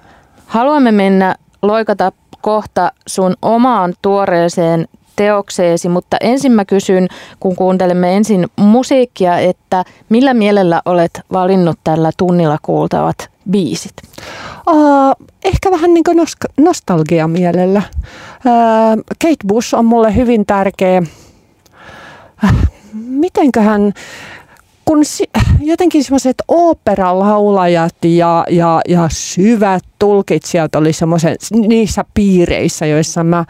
haluamme 0.46 0.92
mennä 0.92 1.36
loikata 1.62 2.12
kohta 2.42 2.92
sun 3.08 3.36
omaan 3.42 3.94
tuoreeseen 4.02 4.88
teokseesi, 5.16 5.90
mutta 5.90 6.18
ensin 6.22 6.52
mä 6.52 6.66
kysyn, 6.66 7.08
kun 7.40 7.56
kuuntelemme 7.56 8.16
ensin 8.16 8.48
musiikkia, 8.56 9.40
että 9.40 9.84
millä 10.10 10.34
mielellä 10.34 10.82
olet 10.86 11.22
valinnut 11.34 11.80
tällä 11.84 12.12
tunnilla 12.18 12.58
kuultavat 12.62 13.30
biisit? 13.52 13.94
Uh, 14.70 15.28
ehkä 15.44 15.72
vähän 15.72 15.94
niin 15.94 16.04
kuin 16.04 16.18
nostalgia 16.58 17.28
mielellä. 17.28 17.82
Uh, 18.36 19.04
Kate 19.22 19.48
Bush 19.48 19.76
on 19.76 19.86
mulle 19.86 20.16
hyvin 20.16 20.46
tärkeä 20.46 21.02
mitenköhän, 22.94 23.94
kun 24.86 25.00
jotenkin 25.60 26.04
semmoiset 26.04 26.36
oopperalaulajat 26.48 27.96
ja, 28.06 28.46
ja, 28.50 28.82
ja 28.88 29.10
syvät 29.12 29.84
tulkitsijat 30.00 30.76
oli 30.76 30.94
semmoisen 30.94 31.36
niissä 31.52 32.06
piireissä, 32.14 32.86
joissa 32.86 33.24
mä 33.24 33.46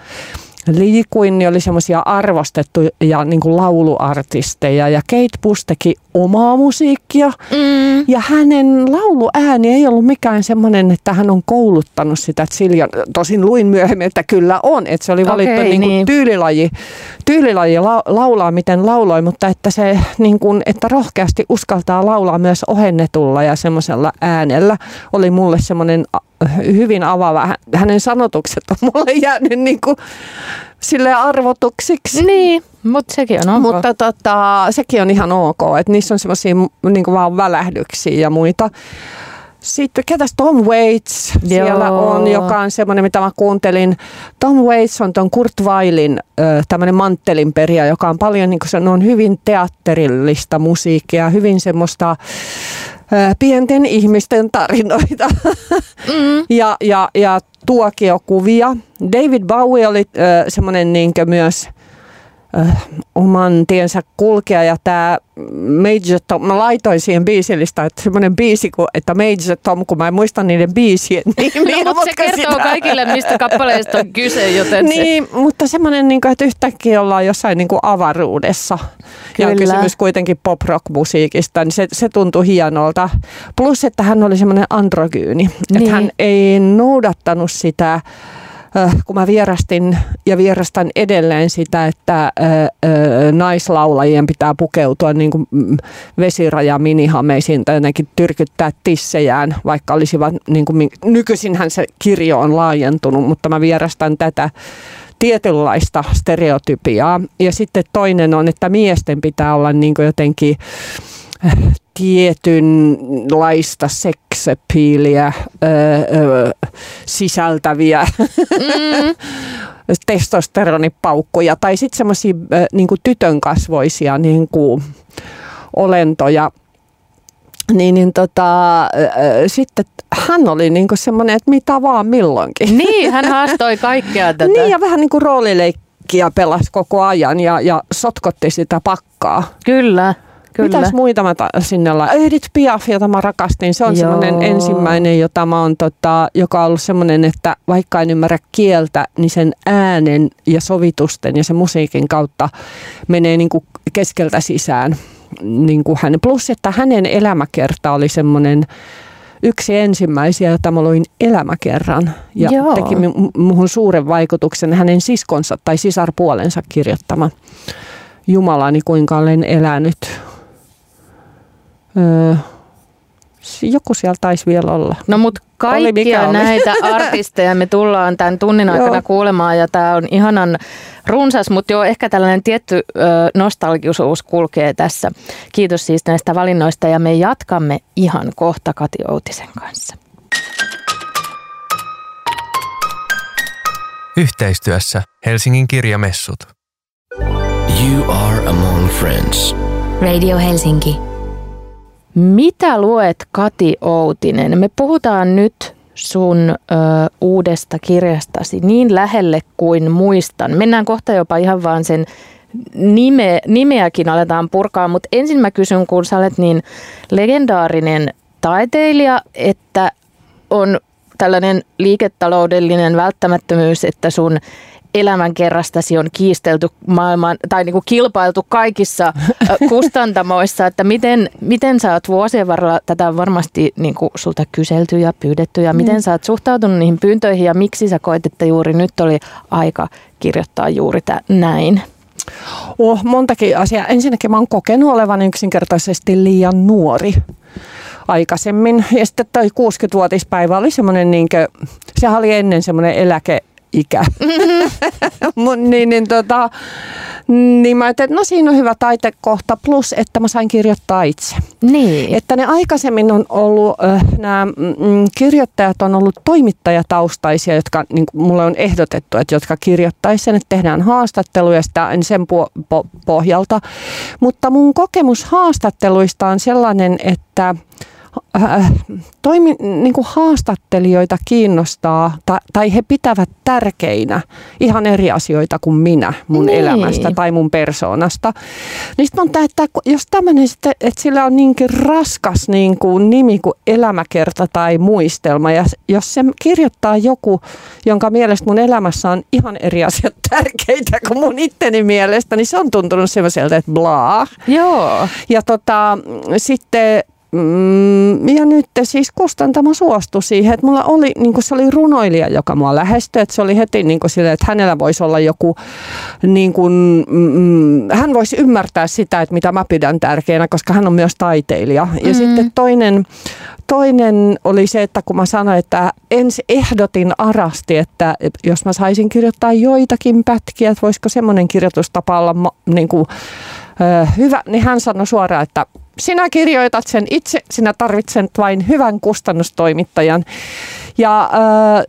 liikuin, 0.68 1.48
oli 1.48 1.60
semmoisia 1.60 2.00
arvostettuja 2.06 3.24
niin 3.26 3.40
kuin 3.40 3.56
lauluartisteja 3.58 4.90
ja 4.90 5.02
Kate 5.10 5.38
Bush 5.42 5.64
teki 5.68 5.96
omaa 6.14 6.58
musiikkia 6.58 7.28
mm. 7.28 8.06
ja 8.08 8.20
hänen 8.20 8.92
lauluääni 8.92 9.68
ei 9.68 9.88
ollut 9.88 10.06
mikään 10.06 10.44
semmoinen, 10.44 10.92
että 10.92 11.14
hän 11.14 11.30
on 11.30 11.42
kouluttanut 11.46 12.20
sitä 12.20 12.46
Siljan. 12.52 12.90
Tosin 13.14 13.42
luin 13.42 13.68
myöhemmin, 13.68 14.08
että 14.08 14.24
kyllä 14.24 14.60
on, 14.64 14.88
että 14.88 15.06
se 15.06 15.12
oli 15.12 15.26
valittu 15.26 15.54
okay, 15.54 15.64
niin 15.64 15.82
kuin 15.82 15.90
niin. 15.90 16.06
tyylilaji, 16.06 16.70
tyylilaji 17.26 17.80
la, 17.80 18.02
laulaa 18.06 18.52
miten 18.52 18.86
lauloi, 18.86 19.22
mutta 19.22 19.48
että 19.48 19.70
se 19.70 20.00
niin 20.18 20.40
kuin, 20.40 20.62
että 20.66 20.88
rohkeasti 20.88 21.46
uskaltaa 21.50 22.06
laulaa 22.06 22.40
myös 22.40 22.64
ohennetulla 22.64 23.44
ja 23.44 23.56
semmoisella 23.56 24.12
äänellä 24.22 24.78
oli 25.14 25.32
mulle 25.32 25.58
semmoinen 25.60 26.06
hyvin 26.58 27.04
avaava. 27.04 27.56
Hänen 27.76 28.00
sanotukset 28.00 28.64
on 28.72 28.90
mulle 28.94 29.12
jäänyt 29.12 29.60
niin 29.60 29.82
kuin 29.82 29.96
sille 30.80 31.14
arvotuksiksi. 31.14 32.26
Niin, 32.26 32.64
mutta 32.84 33.14
sekin 33.14 33.50
on 33.50 33.56
ok. 33.56 33.62
Mutta 33.62 33.94
tota, 33.94 34.68
sekin 34.70 35.02
on 35.02 35.12
ihan 35.12 35.32
ok, 35.32 35.60
että 35.80 35.92
niissä 35.92 36.16
on 36.16 36.20
semmoisia 36.20 36.56
niin 36.90 37.06
vaan 37.08 37.38
välähdyksiä 37.38 38.20
ja 38.20 38.30
muita. 38.30 38.70
Sitten 39.60 40.04
ketäs 40.08 40.34
Tom 40.38 40.56
Waits 40.56 41.34
Joo. 41.34 41.50
siellä 41.50 41.92
on, 41.92 42.28
joka 42.28 42.60
on 42.60 42.72
semmoinen, 42.72 43.04
mitä 43.04 43.20
mä 43.20 43.32
kuuntelin. 43.36 43.98
Tom 44.40 44.58
Waits 44.58 45.02
on 45.02 45.14
ton 45.14 45.30
Kurt 45.30 45.54
Weilin 45.62 46.20
tämmöinen 46.68 46.96
manttelinperia, 46.96 47.86
joka 47.86 48.10
on 48.10 48.18
paljon, 48.18 48.50
niin 48.50 48.60
kuin 48.60 48.70
se 48.70 48.78
on 48.78 49.04
hyvin 49.04 49.40
teatterillista 49.46 50.60
musiikkia, 50.60 51.30
hyvin 51.30 51.60
semmoista 51.60 52.16
pienten 53.40 53.86
ihmisten 53.86 54.52
tarinoita 54.52 55.28
mm. 56.08 56.46
ja, 56.50 56.78
ja, 56.82 57.10
ja 57.16 57.40
tuokiokuvia. 57.66 58.78
David 59.12 59.44
Bowie 59.48 59.88
oli 59.88 60.06
semmoinen 60.48 60.94
niinkö 60.94 61.26
myös 61.26 61.68
äh, 61.68 61.75
oman 63.16 63.64
tiensä 63.68 64.02
kulkea 64.18 64.64
ja 64.64 64.76
tämä 64.84 65.18
Major 65.82 66.20
Tom, 66.28 66.48
mä 66.48 66.58
laitoin 66.58 67.00
siihen 67.00 67.26
biisilista, 67.26 67.86
että 67.86 68.02
semmoinen 68.02 68.36
biisi, 68.36 68.72
kuin, 68.72 68.88
että 68.94 69.14
Major 69.16 69.58
Tom, 69.64 69.86
kun 69.86 69.98
mä 69.98 70.08
en 70.08 70.14
muista 70.14 70.44
niiden 70.44 70.74
biisien 70.74 71.24
nimiä. 71.38 71.84
No, 71.84 71.94
mutta 71.94 72.06
se 72.06 72.12
kertoo 72.18 72.52
sitä. 72.52 72.64
kaikille, 72.64 73.06
mistä 73.06 73.38
kappaleista 73.38 73.98
on 73.98 74.14
kyse, 74.14 74.52
joten 74.52 74.86
Niin, 74.86 75.28
se... 75.28 75.36
mutta 75.36 75.68
semmoinen, 75.68 76.08
niin 76.08 76.22
kuin, 76.22 76.32
että 76.32 76.46
yhtäkkiä 76.46 77.02
ollaan 77.02 77.26
jossain 77.26 77.58
niin 77.58 77.68
kuin 77.68 77.80
avaruudessa. 77.84 78.78
Kyllä. 78.78 79.50
Ja 79.50 79.52
on 79.52 79.58
kysymys 79.58 79.96
kuitenkin 79.96 80.40
pop-rock-musiikista, 80.44 81.64
niin 81.64 81.72
se, 81.72 81.88
se 81.92 82.10
tuntui 82.10 82.48
hienolta. 82.48 83.10
Plus, 83.56 83.84
että 83.84 84.04
hän 84.04 84.24
oli 84.24 84.38
semmoinen 84.38 84.66
androgyyni, 84.70 85.34
niin. 85.34 85.52
että 85.82 85.92
hän 85.92 86.12
ei 86.20 86.60
noudattanut 86.60 87.52
sitä 87.52 87.94
Äh, 87.94 88.02
kun 89.06 89.16
mä 89.16 89.28
vierastin 89.28 89.98
ja 90.26 90.38
vierastan 90.38 90.90
edelleen 90.96 91.50
sitä, 91.50 91.88
että 91.88 92.32
naislaulajien 93.32 94.26
pitää 94.26 94.56
pukeutua 94.58 95.14
niin 95.14 95.32
kuin 95.32 95.48
mm, 95.52 95.78
vesiraja 96.18 96.80
minihameisiin 96.80 97.66
tai 97.66 97.76
jotenkin 97.76 98.08
tyrkyttää 98.16 98.72
tissejään, 98.84 99.56
vaikka 99.66 99.94
olisivat, 99.94 100.34
niin 100.48 100.66
kuin, 100.66 100.90
nykyisinhän 101.06 101.72
se 101.72 101.86
kirjo 102.00 102.40
on 102.40 102.56
laajentunut, 102.56 103.24
mutta 103.24 103.50
mä 103.50 103.62
vierastan 103.62 104.18
tätä 104.18 104.50
tietynlaista 105.20 106.04
stereotypiaa. 106.14 107.22
Ja 107.40 107.52
sitten 107.52 107.84
toinen 107.94 108.34
on, 108.34 108.48
että 108.48 108.70
miesten 108.70 109.22
pitää 109.22 109.56
olla 109.56 109.74
niin 109.74 109.94
kuin 109.94 110.06
jotenkin 110.06 110.56
tietynlaista 111.94 113.88
seksappiiliä 113.88 115.34
sisältäviä 117.06 118.08
mm. 118.20 119.16
testosteronipaukkuja 120.06 121.56
tai 121.56 121.78
sitten 121.78 121.98
semmoisia 121.98 122.34
niin 122.74 122.88
tytön 123.04 123.42
kasvoisia 123.42 124.18
niin 124.18 124.48
kuin 124.52 124.84
olentoja. 125.76 126.52
Niin, 127.74 127.96
niin 127.96 128.14
tota, 128.14 128.44
sitten 129.48 129.86
hän 130.14 130.50
oli 130.50 130.70
niin 130.70 130.88
semmoinen, 130.94 131.36
että 131.36 131.50
mitä 131.50 131.82
vaan 131.82 132.08
milloinkin. 132.08 132.78
Niin, 132.78 133.12
hän 133.12 133.26
haastoi 133.36 133.78
kaikkea 133.78 134.34
tätä. 134.34 134.48
niin, 134.48 134.70
ja 134.70 134.80
vähän 134.80 135.00
niin 135.00 135.10
kuin 135.10 135.22
roolileikkiä 135.22 136.32
pelasi 136.36 136.72
koko 136.72 137.04
ajan 137.04 137.40
ja, 137.40 137.62
ja 137.62 137.84
sotkotti 137.94 138.50
sitä 138.50 138.82
pakkaa. 138.84 139.44
Kyllä. 139.66 140.14
Kyllä. 140.56 140.78
Mitäs 140.78 140.94
muita 140.94 141.24
mä 141.24 141.36
ta- 141.36 141.50
sinne 141.60 141.94
la- 141.94 142.12
Edith 142.12 142.50
Piaf, 142.54 142.90
jota 142.90 143.08
mä 143.08 143.22
rakastin. 143.22 143.74
Se 143.74 143.86
on 143.86 143.96
semmoinen 143.96 144.42
ensimmäinen, 144.44 145.20
jota 145.20 145.46
mä 145.46 145.62
oon, 145.62 145.78
tota, 145.78 146.28
joka 146.34 146.60
on 146.62 146.68
ollut 146.68 146.82
semmoinen, 146.82 147.24
että 147.24 147.56
vaikka 147.68 148.02
en 148.02 148.10
ymmärrä 148.10 148.38
kieltä, 148.52 149.06
niin 149.18 149.30
sen 149.30 149.54
äänen 149.66 150.30
ja 150.48 150.62
sovitusten 150.62 151.36
ja 151.38 151.44
sen 151.44 151.56
musiikin 151.56 152.08
kautta 152.08 152.50
menee 153.08 153.38
niin 153.38 153.50
kuin 153.50 153.64
keskeltä 153.94 154.40
sisään. 154.40 154.96
Niin 155.42 155.84
kuin 155.84 155.98
hän. 156.02 156.14
Plus, 156.22 156.50
että 156.50 156.72
hänen 156.72 157.06
elämäkerta 157.06 157.92
oli 157.92 158.10
semmoinen 158.10 158.64
yksi 159.44 159.76
ensimmäisiä, 159.78 160.50
jota 160.50 160.72
mä 160.72 160.82
luin 160.82 161.04
elämäkerran. 161.22 162.12
Ja 162.36 162.50
Joo. 162.52 162.74
teki 162.76 162.96
muuhun 163.38 163.70
suuren 163.70 164.08
vaikutuksen 164.08 164.74
hänen 164.74 165.02
siskonsa 165.02 165.58
tai 165.66 165.78
sisarpuolensa 165.78 166.62
kirjoittama. 166.70 167.30
Jumalani, 168.28 168.80
kuinka 168.86 169.18
olen 169.18 169.44
elänyt 169.44 169.98
Öö, 171.98 172.36
joku 173.62 173.94
siellä 173.94 174.16
taisi 174.22 174.46
vielä 174.46 174.72
olla. 174.72 174.96
No 175.08 175.18
mutta 175.18 175.42
kaikkia 175.58 176.32
näitä 176.32 176.74
artisteja 176.94 177.56
me 177.56 177.66
tullaan 177.66 178.18
tämän 178.18 178.40
tunnin 178.40 178.70
aikana 178.70 179.02
kuulemaan 179.02 179.58
ja 179.58 179.68
tämä 179.68 179.96
on 179.96 180.08
ihanan 180.12 180.58
runsas, 181.08 181.50
mutta 181.50 181.74
jo 181.74 181.84
ehkä 181.84 182.10
tällainen 182.10 182.44
tietty 182.44 182.76
ö, 182.76 183.02
nostalgisuus 183.36 184.24
kulkee 184.24 184.74
tässä. 184.74 185.12
Kiitos 185.52 185.86
siis 185.86 186.02
näistä 186.08 186.36
valinnoista 186.36 186.88
ja 186.88 187.00
me 187.00 187.14
jatkamme 187.14 187.80
ihan 187.96 188.32
kohta 188.36 188.74
Kati 188.74 188.98
Outisen 189.08 189.50
kanssa. 189.60 189.96
Yhteistyössä 194.18 195.02
Helsingin 195.26 195.68
kirjamessut. 195.68 196.40
You 197.84 198.12
are 198.12 198.48
among 198.48 198.88
friends. 198.90 199.56
Radio 200.02 200.38
Helsinki. 200.38 201.15
Mitä 202.16 202.82
luet 202.82 203.18
Kati 203.32 203.76
Outinen? 203.82 204.58
Me 204.58 204.70
puhutaan 204.76 205.36
nyt 205.36 205.76
sun 205.96 206.50
ö, 206.50 206.56
uudesta 207.22 207.80
kirjastasi 207.80 208.60
niin 208.60 208.96
lähelle 208.96 209.40
kuin 209.58 209.92
muistan. 209.92 210.52
Mennään 210.52 210.86
kohta 210.86 211.14
jopa 211.14 211.38
ihan 211.38 211.64
vaan 211.64 211.84
sen 211.84 212.06
nime, 212.76 213.40
nimeäkin 213.48 214.10
aletaan 214.10 214.50
purkaa, 214.50 214.88
mutta 214.88 215.10
ensin 215.12 215.40
mä 215.40 215.52
kysyn, 215.52 215.88
kun 215.88 216.06
sä 216.06 216.18
olet 216.18 216.38
niin 216.38 216.64
legendaarinen 217.12 218.14
taiteilija, 218.42 219.22
että 219.34 219.92
on 220.50 220.80
tällainen 221.18 221.62
liiketaloudellinen 221.78 222.96
välttämättömyys, 222.96 223.84
että 223.84 224.10
sun 224.10 224.38
elämänkerrastasi 225.00 225.98
on 225.98 226.08
kiistelty 226.14 226.68
maailman, 226.88 227.38
tai 227.50 227.64
niin 227.64 227.74
kuin 227.74 227.84
kilpailtu 227.86 228.46
kaikissa 228.50 229.14
kustantamoissa, 229.70 230.66
että 230.66 230.84
miten, 230.84 231.30
miten 231.42 231.80
sä 231.80 231.94
oot 231.94 232.08
vuosien 232.08 232.48
varrella, 232.48 232.80
tätä 232.86 233.08
on 233.08 233.18
varmasti 233.18 233.74
niin 233.76 233.96
kuin 233.96 234.10
sulta 234.16 234.44
kyselty 234.52 235.00
ja 235.00 235.14
pyydetty, 235.14 235.62
ja 235.62 235.74
miten 235.74 235.96
mm. 235.96 236.02
sä 236.02 236.12
oot 236.12 236.24
suhtautunut 236.24 236.78
niihin 236.78 237.00
pyyntöihin, 237.00 237.46
ja 237.46 237.54
miksi 237.54 237.88
sä 237.88 238.00
koet, 238.00 238.26
että 238.26 238.46
juuri 238.46 238.74
nyt 238.74 239.00
oli 239.00 239.20
aika 239.52 239.88
kirjoittaa 240.20 240.70
juuri 240.70 241.02
tä, 241.02 241.22
näin? 241.30 241.82
Oh, 242.80 243.04
montakin 243.04 243.58
asiaa. 243.58 243.88
Ensinnäkin 243.88 244.32
mä 244.32 244.38
oon 244.38 244.48
kokenut 244.48 244.94
olevan 244.94 245.22
yksinkertaisesti 245.22 246.24
liian 246.24 246.68
nuori 246.68 247.14
aikaisemmin. 248.08 248.86
Ja 248.92 249.06
sitten 249.06 249.26
toi 249.34 249.48
60-vuotispäivä 249.48 250.58
oli 250.58 250.72
semmoinen, 250.72 251.12
niin 251.12 251.28
kuin, 251.30 251.68
sehän 252.00 252.18
oli 252.18 252.34
ennen 252.34 252.64
semmoinen 252.64 252.94
eläke 252.94 253.44
ikä. 253.80 254.06
Mm-hmm. 255.36 255.70
niin, 255.70 255.90
niin, 255.90 256.08
tota, 256.08 256.50
niin 257.28 257.78
mä 257.78 257.86
ajattelin, 257.86 258.06
että 258.10 258.16
no 258.16 258.24
siinä 258.24 258.52
on 258.52 258.58
hyvä 258.58 258.76
taitekohta, 258.80 259.58
plus 259.66 259.96
että 259.98 260.20
mä 260.20 260.28
sain 260.28 260.48
kirjoittaa 260.48 261.04
itse. 261.04 261.36
Niin. 261.62 262.16
Että 262.16 262.36
ne 262.36 262.46
aikaisemmin 262.46 263.12
on 263.12 263.26
ollut, 263.30 263.76
äh, 263.84 264.04
nämä 264.18 264.46
mm, 264.46 264.54
kirjoittajat 265.18 265.82
on 265.82 265.96
ollut 265.96 266.20
toimittajataustaisia, 266.24 267.56
jotka 267.56 267.84
niin 267.94 268.06
mulle 268.14 268.46
on 268.46 268.56
ehdotettu, 268.56 269.18
että 269.18 269.36
jotka 269.36 269.58
kirjoittaisi 269.58 270.24
sen, 270.24 270.36
että 270.36 270.50
tehdään 270.50 270.82
haastatteluja 270.82 271.62
sitä 271.62 271.90
sen 272.02 272.22
po- 272.22 272.62
po- 272.62 273.00
pohjalta. 273.06 273.60
Mutta 274.20 274.50
mun 274.50 274.74
kokemus 274.74 275.24
haastatteluista 275.24 276.28
on 276.28 276.40
sellainen, 276.40 276.98
että 277.04 277.56
Äh, 278.44 278.72
toimi, 279.22 279.56
niin 279.60 279.94
kuin 279.94 280.08
haastattelijoita 280.10 281.18
kiinnostaa 281.26 282.18
tai, 282.26 282.38
tai 282.54 282.74
he 282.74 282.82
pitävät 282.82 283.30
tärkeinä 283.44 284.22
ihan 284.60 284.86
eri 284.86 285.12
asioita 285.12 285.60
kuin 285.62 285.76
minä 285.76 286.14
mun 286.28 286.46
niin. 286.46 286.60
elämästä 286.60 287.12
tai 287.12 287.32
mun 287.32 287.52
persoonasta. 287.52 288.34
Niin 288.98 289.06
sitten 289.06 289.22
monta, 289.22 289.40
että 289.40 289.66
jos 289.86 290.04
tämmöinen 290.12 290.48
sitten, 290.48 290.74
että 290.82 291.02
sillä 291.02 291.26
on 291.26 291.36
niinkin 291.36 291.70
raskas 291.70 292.50
niin 292.50 292.80
kuin 292.80 293.10
nimi 293.10 293.40
kuin 293.40 293.54
elämäkerta 293.68 294.48
tai 294.54 294.78
muistelma 294.78 295.52
ja 295.52 295.66
jos 295.88 296.14
se 296.14 296.22
kirjoittaa 296.42 296.98
joku, 296.98 297.42
jonka 297.86 298.10
mielestä 298.10 298.46
mun 298.46 298.60
elämässä 298.60 299.10
on 299.10 299.24
ihan 299.32 299.58
eri 299.60 299.84
asiat 299.84 300.14
tärkeitä 300.30 301.00
kuin 301.08 301.20
mun 301.20 301.40
itteni 301.40 301.84
mielestä, 301.84 302.36
niin 302.36 302.46
se 302.48 302.60
on 302.60 302.72
tuntunut 302.72 303.12
sellaiselta, 303.12 303.56
että 303.56 303.72
blaa. 303.72 304.28
Joo. 304.48 305.08
Ja 305.30 305.42
tota, 305.42 305.98
sitten 306.38 307.04
Mm, 307.32 308.28
ja 308.28 308.46
nyt 308.46 308.66
siis 308.84 309.12
kustantamo 309.16 309.74
suostui 309.74 310.24
siihen, 310.24 310.54
että 310.54 310.66
mulla 310.66 310.84
oli, 310.84 311.12
niin 311.18 311.34
se 311.40 311.56
oli 311.56 311.72
runoilija, 311.72 312.28
joka 312.28 312.56
mua 312.56 312.76
lähestyi, 312.76 313.22
että 313.22 313.36
se 313.36 313.42
oli 313.42 313.58
heti 313.58 313.84
niin 313.84 314.00
sille, 314.08 314.32
että 314.32 314.46
hänellä 314.48 314.80
voisi 314.80 315.04
olla 315.04 315.20
joku, 315.20 315.56
niin 316.24 316.54
kuin, 316.54 317.06
mm, 317.08 317.88
hän 317.92 318.14
voisi 318.14 318.36
ymmärtää 318.36 318.88
sitä, 318.88 319.22
että 319.22 319.34
mitä 319.34 319.52
mä 319.52 319.66
pidän 319.70 320.00
tärkeänä, 320.00 320.48
koska 320.48 320.74
hän 320.74 320.88
on 320.88 320.94
myös 320.94 321.16
taiteilija. 321.18 321.88
Ja 322.02 322.08
mm. 322.08 322.14
sitten 322.14 322.52
toinen, 322.56 323.06
toinen 323.68 324.40
oli 324.44 324.68
se, 324.68 324.84
että 324.84 325.02
kun 325.06 325.16
mä 325.16 325.26
sanoin, 325.26 325.58
että 325.58 325.94
ensin 326.12 326.46
ehdotin 326.50 327.12
arasti, 327.18 327.78
että 327.78 328.16
jos 328.44 328.66
mä 328.66 328.74
saisin 328.74 329.10
kirjoittaa 329.10 329.54
joitakin 329.54 330.24
pätkiä, 330.24 330.72
että 330.72 330.82
voisiko 330.82 331.10
semmoinen 331.10 331.48
kirjoitustapa 331.48 332.20
olla 332.20 332.52
niin 332.66 332.88
kuin, 332.88 333.06
hyvä, 334.18 334.44
niin 334.48 334.64
hän 334.64 334.82
sanoi 334.82 335.08
suoraan, 335.08 335.44
että 335.44 335.66
sinä 336.00 336.30
kirjoitat 336.30 336.88
sen 336.88 337.06
itse, 337.10 337.40
sinä 337.52 337.74
tarvitset 337.78 338.32
vain 338.38 338.68
hyvän 338.68 339.00
kustannustoimittajan. 339.00 340.26
Ja 340.98 341.30